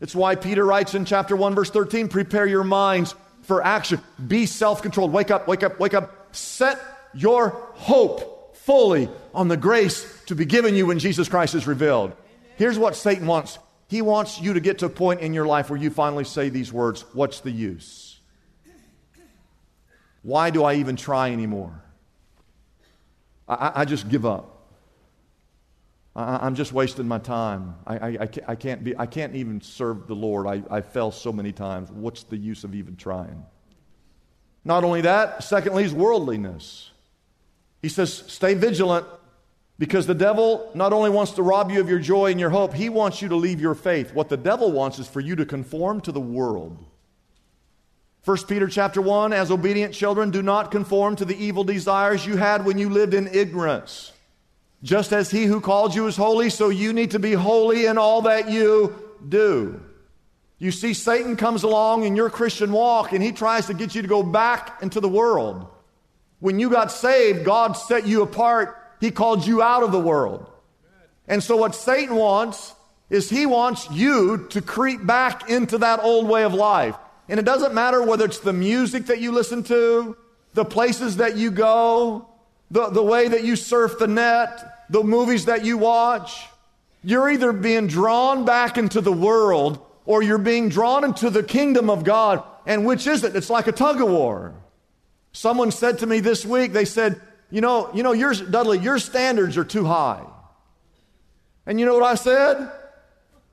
It's 0.00 0.14
why 0.14 0.34
Peter 0.34 0.64
writes 0.64 0.94
in 0.94 1.04
chapter 1.04 1.36
1, 1.36 1.54
verse 1.54 1.70
13 1.70 2.08
prepare 2.08 2.46
your 2.46 2.64
minds 2.64 3.14
for 3.42 3.62
action. 3.64 4.00
Be 4.26 4.46
self 4.46 4.82
controlled. 4.82 5.12
Wake 5.12 5.30
up, 5.30 5.46
wake 5.46 5.62
up, 5.62 5.78
wake 5.78 5.94
up. 5.94 6.34
Set 6.34 6.80
your 7.14 7.50
hope 7.74 8.56
fully 8.56 9.08
on 9.34 9.48
the 9.48 9.56
grace 9.56 10.22
to 10.26 10.34
be 10.34 10.44
given 10.44 10.74
you 10.74 10.86
when 10.86 10.98
Jesus 10.98 11.28
Christ 11.28 11.54
is 11.54 11.66
revealed. 11.66 12.12
Here's 12.56 12.78
what 12.78 12.96
Satan 12.96 13.26
wants 13.26 13.58
he 13.88 14.00
wants 14.00 14.40
you 14.40 14.54
to 14.54 14.60
get 14.60 14.78
to 14.78 14.86
a 14.86 14.88
point 14.88 15.20
in 15.20 15.34
your 15.34 15.46
life 15.46 15.68
where 15.68 15.78
you 15.78 15.90
finally 15.90 16.24
say 16.24 16.48
these 16.48 16.72
words 16.72 17.04
What's 17.12 17.40
the 17.40 17.50
use? 17.50 18.20
Why 20.22 20.50
do 20.50 20.64
I 20.64 20.74
even 20.74 20.96
try 20.96 21.30
anymore? 21.30 21.82
I, 23.48 23.72
I 23.74 23.84
just 23.84 24.08
give 24.08 24.24
up. 24.24 24.52
I, 26.14 26.46
am 26.46 26.54
just 26.54 26.72
wasting 26.72 27.08
my 27.08 27.18
time. 27.18 27.74
I, 27.86 27.96
I, 27.96 28.28
I, 28.48 28.54
can't 28.54 28.84
be, 28.84 28.96
I 28.96 29.06
can't 29.06 29.34
even 29.34 29.60
serve 29.60 30.06
the 30.06 30.14
Lord. 30.14 30.46
I, 30.46 30.62
I 30.70 30.80
fell 30.80 31.10
so 31.10 31.32
many 31.32 31.52
times. 31.52 31.90
What's 31.90 32.22
the 32.22 32.36
use 32.36 32.64
of 32.64 32.74
even 32.74 32.96
trying? 32.96 33.44
Not 34.64 34.84
only 34.84 35.00
that, 35.02 35.42
secondly, 35.42 35.84
is 35.84 35.92
worldliness. 35.92 36.91
He 37.82 37.88
says, 37.88 38.24
stay 38.28 38.54
vigilant 38.54 39.06
because 39.78 40.06
the 40.06 40.14
devil 40.14 40.70
not 40.74 40.92
only 40.92 41.10
wants 41.10 41.32
to 41.32 41.42
rob 41.42 41.70
you 41.70 41.80
of 41.80 41.88
your 41.88 41.98
joy 41.98 42.30
and 42.30 42.38
your 42.38 42.50
hope, 42.50 42.72
he 42.72 42.88
wants 42.88 43.20
you 43.20 43.28
to 43.28 43.36
leave 43.36 43.60
your 43.60 43.74
faith. 43.74 44.14
What 44.14 44.28
the 44.28 44.36
devil 44.36 44.70
wants 44.70 45.00
is 45.00 45.08
for 45.08 45.20
you 45.20 45.34
to 45.36 45.44
conform 45.44 46.00
to 46.02 46.12
the 46.12 46.20
world. 46.20 46.78
1 48.24 48.36
Peter 48.46 48.68
chapter 48.68 49.02
1 49.02 49.32
as 49.32 49.50
obedient 49.50 49.92
children 49.92 50.30
do 50.30 50.42
not 50.42 50.70
conform 50.70 51.16
to 51.16 51.24
the 51.24 51.36
evil 51.36 51.64
desires 51.64 52.24
you 52.24 52.36
had 52.36 52.64
when 52.64 52.78
you 52.78 52.88
lived 52.88 53.14
in 53.14 53.26
ignorance. 53.26 54.12
Just 54.84 55.12
as 55.12 55.30
he 55.30 55.44
who 55.44 55.60
called 55.60 55.94
you 55.94 56.06
is 56.06 56.16
holy, 56.16 56.50
so 56.50 56.68
you 56.68 56.92
need 56.92 57.10
to 57.12 57.18
be 57.18 57.32
holy 57.32 57.86
in 57.86 57.98
all 57.98 58.22
that 58.22 58.48
you 58.48 58.94
do. 59.28 59.82
You 60.58 60.70
see, 60.70 60.94
Satan 60.94 61.34
comes 61.34 61.64
along 61.64 62.04
in 62.04 62.14
your 62.14 62.30
Christian 62.30 62.70
walk 62.70 63.12
and 63.12 63.20
he 63.20 63.32
tries 63.32 63.66
to 63.66 63.74
get 63.74 63.96
you 63.96 64.02
to 64.02 64.08
go 64.08 64.22
back 64.22 64.80
into 64.80 65.00
the 65.00 65.08
world. 65.08 65.66
When 66.42 66.58
you 66.58 66.68
got 66.68 66.92
saved, 66.92 67.44
God 67.44 67.72
set 67.72 68.06
you 68.06 68.20
apart 68.20 68.76
he 69.02 69.10
called 69.10 69.44
you 69.44 69.60
out 69.60 69.82
of 69.82 69.90
the 69.90 69.98
world. 69.98 70.48
And 71.26 71.42
so, 71.42 71.56
what 71.56 71.74
Satan 71.74 72.14
wants 72.14 72.72
is 73.10 73.28
he 73.28 73.46
wants 73.46 73.90
you 73.90 74.46
to 74.50 74.62
creep 74.62 75.04
back 75.04 75.50
into 75.50 75.78
that 75.78 75.98
old 76.04 76.28
way 76.28 76.44
of 76.44 76.54
life. 76.54 76.94
And 77.28 77.40
it 77.40 77.42
doesn't 77.44 77.74
matter 77.74 78.00
whether 78.00 78.24
it's 78.24 78.38
the 78.38 78.52
music 78.52 79.06
that 79.06 79.20
you 79.20 79.32
listen 79.32 79.64
to, 79.64 80.16
the 80.54 80.64
places 80.64 81.16
that 81.16 81.36
you 81.36 81.50
go, 81.50 82.28
the, 82.70 82.90
the 82.90 83.02
way 83.02 83.26
that 83.26 83.42
you 83.42 83.56
surf 83.56 83.98
the 83.98 84.06
net, 84.06 84.86
the 84.88 85.02
movies 85.02 85.46
that 85.46 85.64
you 85.64 85.78
watch. 85.78 86.46
You're 87.02 87.28
either 87.28 87.52
being 87.52 87.88
drawn 87.88 88.44
back 88.44 88.78
into 88.78 89.00
the 89.00 89.12
world 89.12 89.84
or 90.06 90.22
you're 90.22 90.38
being 90.38 90.68
drawn 90.68 91.02
into 91.02 91.28
the 91.28 91.42
kingdom 91.42 91.90
of 91.90 92.04
God. 92.04 92.44
And 92.66 92.86
which 92.86 93.08
is 93.08 93.24
it? 93.24 93.34
It's 93.34 93.50
like 93.50 93.66
a 93.66 93.72
tug 93.72 94.00
of 94.00 94.08
war. 94.08 94.54
Someone 95.32 95.70
said 95.70 95.98
to 96.00 96.06
me 96.06 96.20
this 96.20 96.44
week, 96.44 96.72
they 96.72 96.84
said, 96.84 97.20
you 97.50 97.60
know, 97.60 97.90
you 97.94 98.02
know, 98.02 98.12
yours, 98.12 98.40
Dudley, 98.40 98.78
your 98.78 98.98
standards 98.98 99.56
are 99.56 99.64
too 99.64 99.84
high. 99.84 100.22
And 101.66 101.80
you 101.80 101.86
know 101.86 101.94
what 101.94 102.02
I 102.02 102.14
said? 102.14 102.70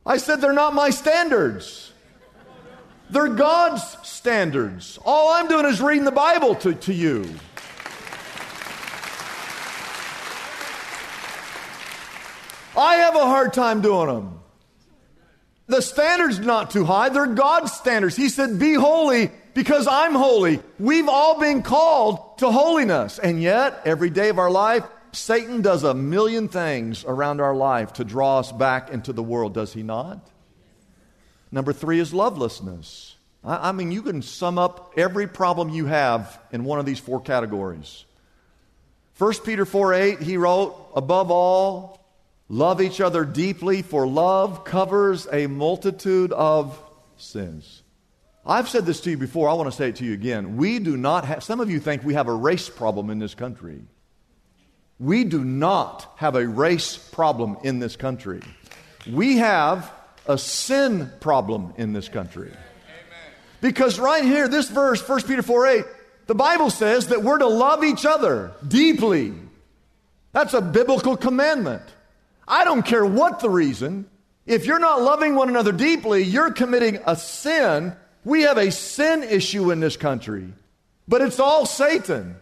I 0.06 0.18
said, 0.18 0.42
they're 0.42 0.54
not 0.54 0.74
my 0.74 0.90
standards. 0.90 1.92
They're 3.10 3.28
God's 3.28 3.84
standards. 4.08 5.00
All 5.04 5.34
I'm 5.34 5.48
doing 5.48 5.66
is 5.66 5.82
reading 5.82 6.06
the 6.06 6.12
Bible 6.12 6.56
to, 6.56 6.74
to 6.74 6.94
you. 6.94 7.26
I 12.78 12.96
have 12.98 13.16
a 13.16 13.26
hard 13.26 13.54
time 13.54 13.82
doing 13.82 14.08
them. 14.08 14.40
The 15.68 15.82
standard's 15.82 16.40
not 16.40 16.72
too 16.72 16.86
high, 16.86 17.10
they're 17.10 17.28
God's 17.28 17.74
standards. 17.74 18.16
He 18.16 18.30
said, 18.30 18.58
Be 18.58 18.74
holy 18.74 19.32
because 19.54 19.88
I'm 19.88 20.14
holy. 20.14 20.62
We've 20.80 21.10
all 21.10 21.40
been 21.40 21.62
called 21.62 22.38
to 22.40 22.52
holiness. 22.52 23.20
And 23.20 23.42
yet, 23.42 23.82
every 23.86 24.10
day 24.10 24.30
of 24.30 24.40
our 24.40 24.52
life, 24.52 24.84
Satan 25.12 25.62
does 25.62 25.84
a 25.84 25.94
million 25.94 26.48
things 26.48 27.04
around 27.06 27.42
our 27.42 27.56
life 27.56 27.94
to 27.94 28.04
draw 28.04 28.40
us 28.40 28.52
back 28.52 28.90
into 28.90 29.14
the 29.14 29.24
world, 29.24 29.54
does 29.54 29.74
he 29.74 29.84
not? 29.84 30.30
Number 31.52 31.74
three 31.74 32.00
is 32.00 32.14
lovelessness. 32.14 33.16
I, 33.44 33.70
I 33.70 33.72
mean, 33.72 33.92
you 33.92 34.02
can 34.02 34.22
sum 34.22 34.58
up 34.58 34.94
every 34.98 35.28
problem 35.28 35.70
you 35.70 35.88
have 35.88 36.40
in 36.52 36.64
one 36.64 36.80
of 36.80 36.86
these 36.86 37.00
four 37.00 37.22
categories. 37.22 38.06
1 39.18 39.34
Peter 39.44 39.66
4 39.66 39.94
8, 39.94 40.20
he 40.22 40.38
wrote, 40.38 40.92
Above 40.96 41.32
all, 41.32 42.00
love 42.48 42.82
each 42.82 43.02
other 43.02 43.26
deeply, 43.26 43.82
for 43.82 44.08
love 44.08 44.64
covers 44.64 45.28
a 45.32 45.48
multitude 45.48 46.32
of 46.32 46.80
sins. 47.18 47.84
I've 48.46 48.70
said 48.70 48.86
this 48.86 49.02
to 49.02 49.12
you 49.12 49.18
before. 49.18 49.50
I 49.50 49.54
want 49.54 49.70
to 49.70 49.76
say 49.76 49.90
it 49.90 49.98
to 49.98 50.06
you 50.06 50.14
again. 50.14 50.58
We 50.58 50.80
do 50.80 50.98
not 50.98 51.26
have, 51.26 51.44
some 51.44 51.60
of 51.60 51.70
you 51.70 51.80
think 51.80 52.04
we 52.04 52.14
have 52.14 52.28
a 52.28 52.34
race 52.34 52.70
problem 52.70 53.10
in 53.10 53.20
this 53.20 53.36
country. 53.36 53.82
We 55.00 55.24
do 55.24 55.44
not 55.44 56.14
have 56.18 56.36
a 56.36 56.48
race 56.48 56.98
problem 56.98 57.58
in 57.64 57.80
this 57.80 57.96
country. 57.96 58.42
We 59.10 59.38
have 59.38 59.92
a 60.28 60.38
sin 60.38 61.12
problem 61.20 61.74
in 61.78 61.94
this 61.94 62.10
country. 62.10 62.52
Because 63.62 64.00
right 64.00 64.24
here, 64.24 64.48
this 64.48 64.70
verse, 64.70 65.08
1 65.08 65.24
Peter 65.24 65.42
4 65.42 65.68
8, 65.68 65.86
the 66.28 66.36
Bible 66.36 66.70
says 66.70 67.08
that 67.08 67.24
we're 67.24 67.40
to 67.40 67.48
love 67.48 67.84
each 67.84 68.06
other 68.06 68.52
deeply. 68.66 69.34
That's 70.32 70.54
a 70.54 70.62
biblical 70.62 71.18
commandment. 71.18 71.84
I 72.48 72.64
don't 72.64 72.84
care 72.84 73.06
what 73.06 73.40
the 73.40 73.50
reason. 73.50 74.10
If 74.46 74.66
you're 74.66 74.80
not 74.80 75.02
loving 75.02 75.36
one 75.36 75.50
another 75.50 75.72
deeply, 75.72 76.24
you're 76.24 76.52
committing 76.52 77.00
a 77.06 77.16
sin 77.16 77.96
we 78.24 78.42
have 78.44 78.58
a 78.58 78.72
sin 78.72 79.24
issue 79.24 79.72
in 79.72 79.80
this 79.80 79.98
country, 79.98 80.54
but 81.08 81.22
it's 81.22 81.40
all 81.40 81.66
Satan 81.66 82.36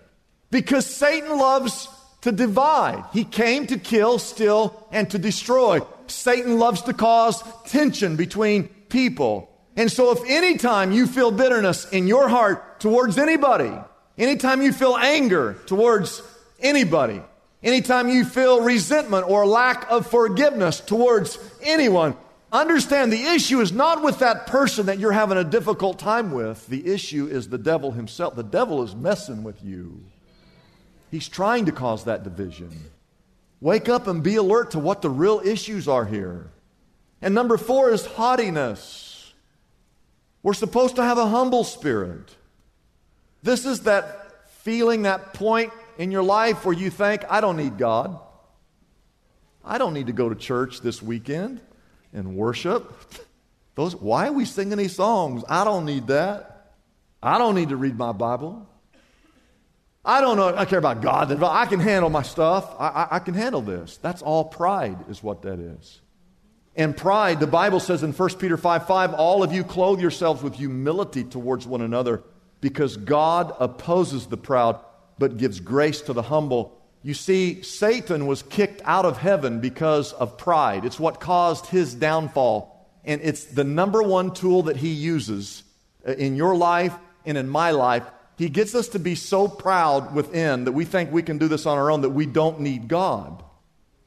because 0.51 0.85
Satan 0.85 1.37
loves 1.37 1.87
to 2.21 2.31
divide. 2.31 3.03
He 3.13 3.23
came 3.23 3.67
to 3.67 3.77
kill, 3.77 4.19
steal, 4.19 4.87
and 4.91 5.09
to 5.11 5.17
destroy. 5.17 5.79
Satan 6.07 6.57
loves 6.57 6.81
to 6.83 6.93
cause 6.93 7.43
tension 7.65 8.15
between 8.15 8.67
people. 8.89 9.49
And 9.75 9.91
so, 9.91 10.11
if 10.11 10.27
anytime 10.27 10.91
you 10.91 11.05
feel 11.05 11.31
bitterness 11.31 11.89
in 11.91 12.07
your 12.07 12.27
heart 12.27 12.79
towards 12.79 13.17
anybody, 13.17 13.71
anytime 14.17 14.61
you 14.61 14.73
feel 14.73 14.97
anger 14.97 15.55
towards 15.67 16.21
anybody, 16.59 17.21
anytime 17.61 18.09
you 18.09 18.25
feel 18.25 18.61
resentment 18.61 19.29
or 19.29 19.45
lack 19.45 19.89
of 19.91 20.07
forgiveness 20.07 20.79
towards 20.79 21.37
anyone, 21.61 22.15
Understand 22.51 23.11
the 23.11 23.23
issue 23.23 23.59
is 23.59 23.73
not 23.73 24.01
with 24.01 24.19
that 24.19 24.47
person 24.47 24.85
that 24.85 24.99
you're 24.99 25.11
having 25.11 25.37
a 25.37 25.43
difficult 25.43 25.99
time 25.99 26.31
with. 26.31 26.65
The 26.67 26.87
issue 26.87 27.27
is 27.27 27.49
the 27.49 27.57
devil 27.57 27.91
himself. 27.91 28.35
The 28.35 28.43
devil 28.43 28.83
is 28.83 28.95
messing 28.95 29.43
with 29.43 29.61
you. 29.63 30.01
He's 31.11 31.27
trying 31.27 31.65
to 31.65 31.73
cause 31.73 32.05
that 32.05 32.23
division. 32.23 32.71
Wake 33.59 33.89
up 33.89 34.07
and 34.07 34.23
be 34.23 34.35
alert 34.35 34.71
to 34.71 34.79
what 34.79 35.01
the 35.01 35.09
real 35.09 35.41
issues 35.43 35.87
are 35.89 36.05
here. 36.05 36.49
And 37.21 37.35
number 37.35 37.57
four 37.57 37.89
is 37.89 38.05
haughtiness. 38.05 39.33
We're 40.41 40.53
supposed 40.53 40.95
to 40.97 41.03
have 41.03 41.17
a 41.17 41.27
humble 41.27 41.65
spirit. 41.65 42.33
This 43.43 43.65
is 43.65 43.81
that 43.81 44.49
feeling, 44.61 45.01
that 45.01 45.33
point 45.33 45.73
in 45.97 46.11
your 46.11 46.23
life 46.23 46.63
where 46.63 46.75
you 46.75 46.89
think, 46.89 47.23
I 47.29 47.41
don't 47.41 47.57
need 47.57 47.77
God. 47.77 48.19
I 49.65 49.77
don't 49.77 49.93
need 49.93 50.07
to 50.07 50.13
go 50.13 50.29
to 50.29 50.35
church 50.35 50.79
this 50.79 51.01
weekend 51.01 51.59
and 52.17 52.35
worship. 52.35 52.91
Those, 53.75 53.95
why 53.95 54.27
are 54.27 54.33
we 54.33 54.45
singing 54.45 54.77
these 54.77 54.95
songs? 54.95 55.43
I 55.47 55.63
don't 55.63 55.85
need 55.85 56.07
that. 56.07 56.73
I 57.21 57.37
don't 57.37 57.55
need 57.55 57.69
to 57.69 57.77
read 57.77 57.97
my 57.97 58.11
Bible. 58.11 58.67
I 60.03 60.21
don't 60.21 60.37
know. 60.37 60.55
I 60.55 60.65
care 60.65 60.79
about 60.79 61.01
God. 61.01 61.43
I 61.43 61.65
can 61.65 61.79
handle 61.79 62.09
my 62.09 62.21
stuff. 62.21 62.73
I, 62.79 62.87
I, 62.87 63.07
I, 63.11 63.19
can 63.19 63.33
handle 63.33 63.61
this. 63.61 63.97
That's 63.97 64.21
all 64.21 64.45
pride, 64.45 64.97
is 65.09 65.21
what 65.21 65.41
that 65.41 65.59
is. 65.59 66.01
And 66.75 66.95
pride, 66.95 67.39
the 67.39 67.47
Bible 67.47 67.79
says 67.79 68.03
in 68.03 68.13
1 68.13 68.29
Peter 68.35 68.55
5 68.55 68.87
5, 68.87 69.13
all 69.15 69.43
of 69.43 69.51
you 69.51 69.63
clothe 69.63 69.99
yourselves 69.99 70.41
with 70.41 70.55
humility 70.55 71.23
towards 71.23 71.67
one 71.67 71.81
another 71.81 72.23
because 72.61 72.97
God 72.97 73.53
opposes 73.59 74.27
the 74.27 74.37
proud 74.37 74.79
but 75.19 75.37
gives 75.37 75.59
grace 75.59 76.01
to 76.01 76.13
the 76.13 76.21
humble. 76.21 76.76
You 77.03 77.13
see, 77.13 77.61
Satan 77.61 78.27
was 78.27 78.43
kicked 78.43 78.81
out 78.83 79.05
of 79.05 79.17
heaven 79.17 79.59
because 79.59 80.13
of 80.13 80.37
pride. 80.37 80.85
It's 80.85 80.99
what 80.99 81.19
caused 81.19 81.67
his 81.67 81.93
downfall. 81.93 82.73
And 83.05 83.21
it's 83.23 83.45
the 83.45 83.63
number 83.63 84.03
one 84.03 84.33
tool 84.33 84.63
that 84.63 84.77
he 84.77 84.89
uses 84.89 85.63
uh, 86.05 86.11
in 86.13 86.35
your 86.35 86.55
life 86.55 86.95
and 87.25 87.37
in 87.37 87.47
my 87.47 87.71
life 87.71 88.03
he 88.37 88.49
gets 88.49 88.75
us 88.75 88.89
to 88.89 88.99
be 88.99 89.15
so 89.15 89.47
proud 89.47 90.13
within 90.13 90.65
that 90.65 90.71
we 90.71 90.85
think 90.85 91.11
we 91.11 91.23
can 91.23 91.39
do 91.39 91.47
this 91.47 91.65
on 91.65 91.77
our 91.77 91.89
own 91.89 92.01
that 92.01 92.11
we 92.11 92.27
don't 92.27 92.59
need 92.59 92.87
God. 92.87 93.43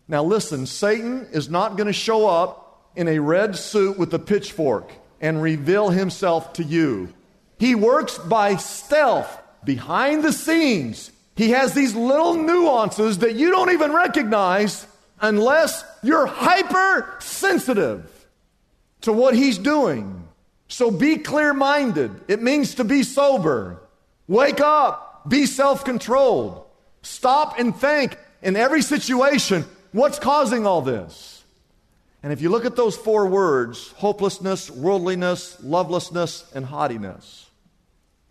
Now, 0.06 0.22
listen, 0.22 0.66
Satan 0.66 1.26
is 1.32 1.50
not 1.50 1.76
going 1.76 1.88
to 1.88 1.92
show 1.92 2.28
up 2.28 2.90
in 2.94 3.08
a 3.08 3.18
red 3.18 3.56
suit 3.56 3.98
with 3.98 4.14
a 4.14 4.18
pitchfork 4.18 4.92
and 5.20 5.42
reveal 5.42 5.90
himself 5.90 6.52
to 6.54 6.64
you. 6.64 7.12
He 7.58 7.74
works 7.74 8.18
by 8.18 8.56
stealth, 8.56 9.36
behind 9.64 10.22
the 10.22 10.32
scenes. 10.32 11.10
He 11.40 11.52
has 11.52 11.72
these 11.72 11.94
little 11.94 12.34
nuances 12.34 13.20
that 13.20 13.34
you 13.34 13.50
don't 13.50 13.70
even 13.70 13.94
recognize 13.94 14.86
unless 15.22 15.82
you're 16.02 16.26
hypersensitive 16.26 18.26
to 19.00 19.12
what 19.14 19.34
he's 19.34 19.56
doing. 19.56 20.28
So 20.68 20.90
be 20.90 21.16
clear 21.16 21.54
minded. 21.54 22.10
It 22.28 22.42
means 22.42 22.74
to 22.74 22.84
be 22.84 23.02
sober. 23.02 23.80
Wake 24.28 24.60
up. 24.60 25.30
Be 25.30 25.46
self 25.46 25.82
controlled. 25.82 26.62
Stop 27.00 27.58
and 27.58 27.74
think 27.74 28.18
in 28.42 28.54
every 28.54 28.82
situation 28.82 29.64
what's 29.92 30.18
causing 30.18 30.66
all 30.66 30.82
this? 30.82 31.42
And 32.22 32.34
if 32.34 32.42
you 32.42 32.50
look 32.50 32.66
at 32.66 32.76
those 32.76 32.98
four 32.98 33.24
words 33.24 33.92
hopelessness, 33.92 34.70
worldliness, 34.70 35.56
lovelessness, 35.62 36.44
and 36.54 36.66
haughtiness 36.66 37.49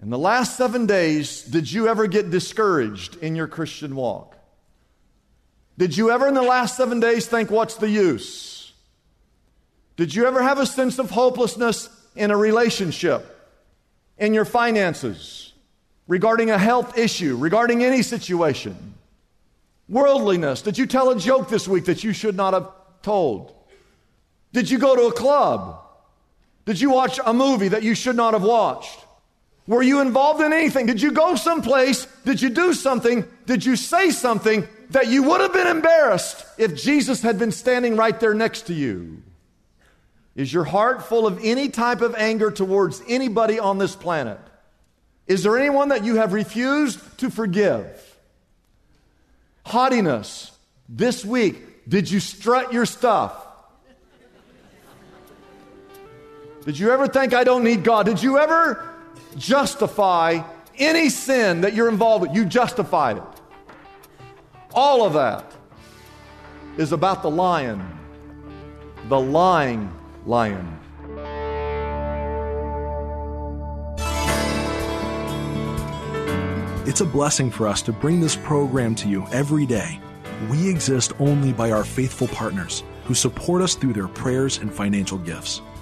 in 0.01 0.09
the 0.09 0.17
last 0.17 0.57
seven 0.57 0.85
days, 0.85 1.43
did 1.43 1.71
you 1.71 1.88
ever 1.88 2.07
get 2.07 2.29
discouraged 2.29 3.17
in 3.17 3.35
your 3.35 3.47
Christian 3.47 3.95
walk? 3.95 4.38
Did 5.77 5.95
you 5.95 6.12
ever 6.12 6.27
in 6.27 6.33
the 6.33 6.41
last 6.41 6.77
seven 6.77 6.99
days 6.99 7.25
think, 7.25 7.49
what's 7.51 7.75
the 7.75 7.89
use? 7.89 8.73
Did 9.97 10.15
you 10.15 10.25
ever 10.25 10.41
have 10.41 10.59
a 10.59 10.65
sense 10.65 10.99
of 10.99 11.09
hopelessness 11.09 11.89
in 12.15 12.31
a 12.31 12.38
relationship, 12.38 13.25
in 14.17 14.33
your 14.33 14.45
finances? 14.45 15.49
regarding 16.09 16.49
a 16.49 16.57
health 16.57 16.97
issue, 16.97 17.38
regarding 17.38 17.83
any 17.83 18.01
situation. 18.01 18.95
Worldliness. 19.88 20.63
Did 20.63 20.77
you 20.77 20.88
tell 20.88 21.12
a 21.12 21.19
joke 21.19 21.49
this 21.49 21.67
week 21.67 21.85
that 21.85 22.03
you 22.03 22.12
should 22.13 22.35
not 22.35 22.53
have 22.53 22.67
told? 23.03 23.53
Did 24.51 24.69
you 24.69 24.79
go 24.79 24.95
to 24.95 25.03
a 25.03 25.13
club? 25.13 25.79
Did 26.65 26.81
you 26.81 26.89
watch 26.89 27.19
a 27.23 27.31
movie 27.31 27.69
that 27.69 27.83
you 27.83 27.93
should 27.93 28.15
not 28.15 28.33
have 28.33 28.43
watched? 28.43 28.99
Were 29.69 29.84
you 29.84 30.01
involved 30.01 30.41
in 30.41 30.51
anything? 30.51 30.88
Did 30.88 30.99
you 30.99 31.12
go 31.12 31.36
someplace? 31.36 32.08
Did 32.25 32.41
you 32.41 32.49
do 32.49 32.73
something? 32.73 33.23
Did 33.45 33.63
you 33.63 33.75
say 33.75 34.10
something 34.10 34.67
that 34.89 35.10
you 35.10 35.21
would 35.21 35.41
have 35.41 35.53
been 35.53 35.67
embarrassed 35.67 36.43
if 36.58 36.73
Jesus 36.73 37.21
had 37.21 37.38
been 37.38 37.51
standing 37.51 37.95
right 37.95 38.19
there 38.19 38.34
next 38.34 38.63
to 38.63 38.73
you? 38.73 39.21
Is 40.36 40.51
your 40.51 40.63
heart 40.63 41.05
full 41.05 41.27
of 41.27 41.39
any 41.43 41.69
type 41.69 42.01
of 42.01 42.15
anger 42.15 42.49
towards 42.49 43.03
anybody 43.08 43.60
on 43.60 43.77
this 43.77 43.95
planet? 43.95 44.39
Is 45.27 45.43
there 45.43 45.55
anyone 45.55 45.89
that 45.89 46.03
you 46.03 46.15
have 46.15 46.34
refused 46.34 47.19
to 47.19 47.29
forgive? 47.29 47.86
Haughtiness. 49.67 50.51
This 50.88 51.23
week, 51.23 51.88
did 51.88 52.10
you 52.10 52.19
strut 52.19 52.73
your 52.73 52.88
stuff? 52.88 53.45
Did 56.65 56.79
you 56.79 56.89
ever 56.89 57.08
think 57.08 57.36
I 57.36 57.43
don't 57.43 57.63
need 57.63 57.84
God? 57.84 58.08
Did 58.08 58.23
you 58.23 58.39
ever 58.39 58.88
justify 59.38 60.42
any 60.78 61.10
sin 61.10 61.62
that 61.62 61.74
you're 61.74 61.89
involved 61.89 62.28
with? 62.28 62.36
You 62.36 62.46
justified 62.46 63.18
it. 63.18 63.24
All 64.74 65.06
of 65.06 65.13
that 65.13 65.52
is 66.78 66.92
about 66.92 67.22
the 67.22 67.30
lion, 67.30 67.82
the 69.08 69.20
lying 69.20 69.92
lion. 70.26 70.80
It's 76.86 77.02
a 77.02 77.06
blessing 77.06 77.52
for 77.52 77.68
us 77.68 77.84
to 77.84 77.92
bring 77.92 78.20
this 78.20 78.36
program 78.36 78.96
to 78.96 79.08
you 79.08 79.28
every 79.32 79.65
day. 79.65 80.00
We 80.50 80.68
exist 80.68 81.13
only 81.20 81.54
by 81.54 81.72
our 81.72 81.84
faithful 81.84 82.28
partners 82.30 82.84
who 83.04 83.13
support 83.13 83.62
us 83.62 83.76
through 83.76 83.94
their 83.94 84.08
prayers 84.08 84.58
and 84.58 84.74
financial 84.74 85.18
gifts. 85.18 85.62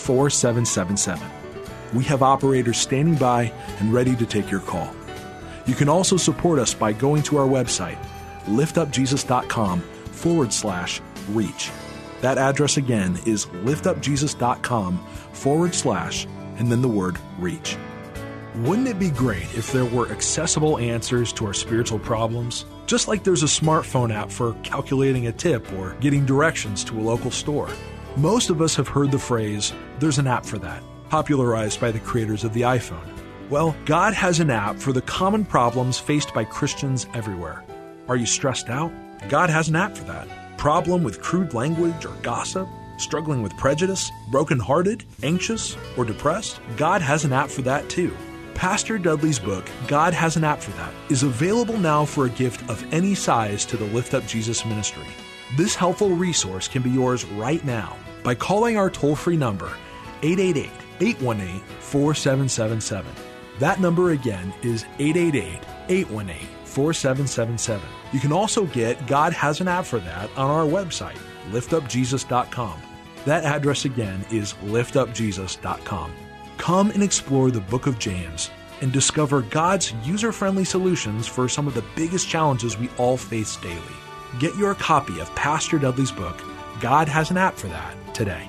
4777. 0.00 1.28
We 1.94 2.04
have 2.04 2.22
operators 2.22 2.78
standing 2.78 3.16
by 3.16 3.52
and 3.78 3.92
ready 3.92 4.16
to 4.16 4.26
take 4.26 4.50
your 4.50 4.60
call. 4.60 4.94
You 5.66 5.74
can 5.74 5.88
also 5.88 6.16
support 6.16 6.58
us 6.58 6.74
by 6.74 6.92
going 6.92 7.22
to 7.24 7.36
our 7.36 7.46
website, 7.46 7.98
liftupjesus.com 8.46 9.80
forward 9.80 10.52
slash 10.52 11.00
reach. 11.30 11.70
That 12.20 12.38
address 12.38 12.76
again 12.76 13.18
is 13.26 13.46
liftupjesus.com 13.46 14.98
forward 15.32 15.74
slash 15.74 16.26
and 16.58 16.70
then 16.70 16.82
the 16.82 16.88
word 16.88 17.18
reach. 17.38 17.76
Wouldn't 18.56 18.88
it 18.88 18.98
be 18.98 19.10
great 19.10 19.54
if 19.56 19.72
there 19.72 19.84
were 19.84 20.10
accessible 20.10 20.78
answers 20.78 21.32
to 21.34 21.46
our 21.46 21.54
spiritual 21.54 22.00
problems? 22.00 22.66
Just 22.86 23.06
like 23.06 23.22
there's 23.22 23.44
a 23.44 23.46
smartphone 23.46 24.12
app 24.12 24.30
for 24.30 24.54
calculating 24.64 25.28
a 25.28 25.32
tip 25.32 25.72
or 25.74 25.94
getting 26.00 26.26
directions 26.26 26.82
to 26.84 26.98
a 26.98 27.00
local 27.00 27.30
store. 27.30 27.70
Most 28.16 28.50
of 28.50 28.60
us 28.60 28.74
have 28.74 28.88
heard 28.88 29.12
the 29.12 29.18
phrase, 29.18 29.72
there's 30.00 30.18
an 30.18 30.26
app 30.26 30.46
for 30.46 30.58
that, 30.58 30.82
popularized 31.10 31.80
by 31.80 31.90
the 31.90 32.00
creators 32.00 32.42
of 32.42 32.54
the 32.54 32.62
iPhone. 32.62 33.06
Well, 33.50 33.76
God 33.84 34.14
has 34.14 34.40
an 34.40 34.50
app 34.50 34.78
for 34.78 34.92
the 34.92 35.02
common 35.02 35.44
problems 35.44 35.98
faced 35.98 36.32
by 36.32 36.44
Christians 36.44 37.06
everywhere. 37.14 37.64
Are 38.08 38.16
you 38.16 38.26
stressed 38.26 38.70
out? 38.70 38.90
God 39.28 39.50
has 39.50 39.68
an 39.68 39.76
app 39.76 39.96
for 39.96 40.04
that. 40.04 40.26
Problem 40.56 41.04
with 41.04 41.20
crude 41.20 41.52
language 41.52 42.04
or 42.04 42.14
gossip? 42.22 42.66
Struggling 42.96 43.42
with 43.42 43.56
prejudice? 43.56 44.10
Brokenhearted? 44.30 45.04
Anxious? 45.22 45.76
Or 45.96 46.04
depressed? 46.04 46.60
God 46.76 47.02
has 47.02 47.24
an 47.24 47.32
app 47.32 47.50
for 47.50 47.62
that 47.62 47.88
too. 47.88 48.16
Pastor 48.54 48.98
Dudley's 48.98 49.38
book, 49.38 49.70
God 49.88 50.12
Has 50.12 50.36
an 50.36 50.44
App 50.44 50.60
for 50.60 50.70
That, 50.72 50.92
is 51.08 51.22
available 51.22 51.78
now 51.78 52.04
for 52.04 52.26
a 52.26 52.30
gift 52.30 52.68
of 52.68 52.84
any 52.92 53.14
size 53.14 53.64
to 53.64 53.78
the 53.78 53.86
Lift 53.86 54.12
Up 54.12 54.26
Jesus 54.26 54.66
ministry. 54.66 55.06
This 55.56 55.74
helpful 55.74 56.10
resource 56.10 56.68
can 56.68 56.82
be 56.82 56.90
yours 56.90 57.24
right 57.24 57.64
now 57.64 57.96
by 58.22 58.34
calling 58.34 58.76
our 58.76 58.90
toll 58.90 59.16
free 59.16 59.36
number, 59.36 59.72
888 60.22 60.70
818 61.00 61.60
4777. 61.80 63.12
That 63.58 63.80
number 63.80 64.10
again 64.10 64.54
is 64.62 64.84
888 64.98 65.60
818 65.88 66.48
4777. 66.64 67.88
You 68.12 68.20
can 68.20 68.32
also 68.32 68.64
get 68.66 69.06
God 69.06 69.32
Has 69.32 69.60
an 69.60 69.68
App 69.68 69.84
for 69.84 69.98
That 70.00 70.30
on 70.36 70.50
our 70.50 70.64
website, 70.64 71.18
liftupjesus.com. 71.50 72.80
That 73.24 73.44
address 73.44 73.84
again 73.84 74.24
is 74.30 74.54
liftupjesus.com. 74.64 76.12
Come 76.58 76.90
and 76.90 77.02
explore 77.02 77.50
the 77.50 77.60
book 77.60 77.86
of 77.86 77.98
James 77.98 78.50
and 78.80 78.92
discover 78.92 79.42
God's 79.42 79.92
user 80.04 80.32
friendly 80.32 80.64
solutions 80.64 81.26
for 81.26 81.48
some 81.48 81.66
of 81.66 81.74
the 81.74 81.84
biggest 81.96 82.28
challenges 82.28 82.78
we 82.78 82.88
all 82.96 83.16
face 83.16 83.56
daily. 83.56 83.80
Get 84.38 84.56
your 84.56 84.74
copy 84.74 85.20
of 85.20 85.34
Pastor 85.34 85.78
Dudley's 85.78 86.12
book, 86.12 86.42
God 86.80 87.08
has 87.08 87.30
an 87.30 87.36
app 87.36 87.56
for 87.56 87.68
that 87.68 87.94
today. 88.14 88.48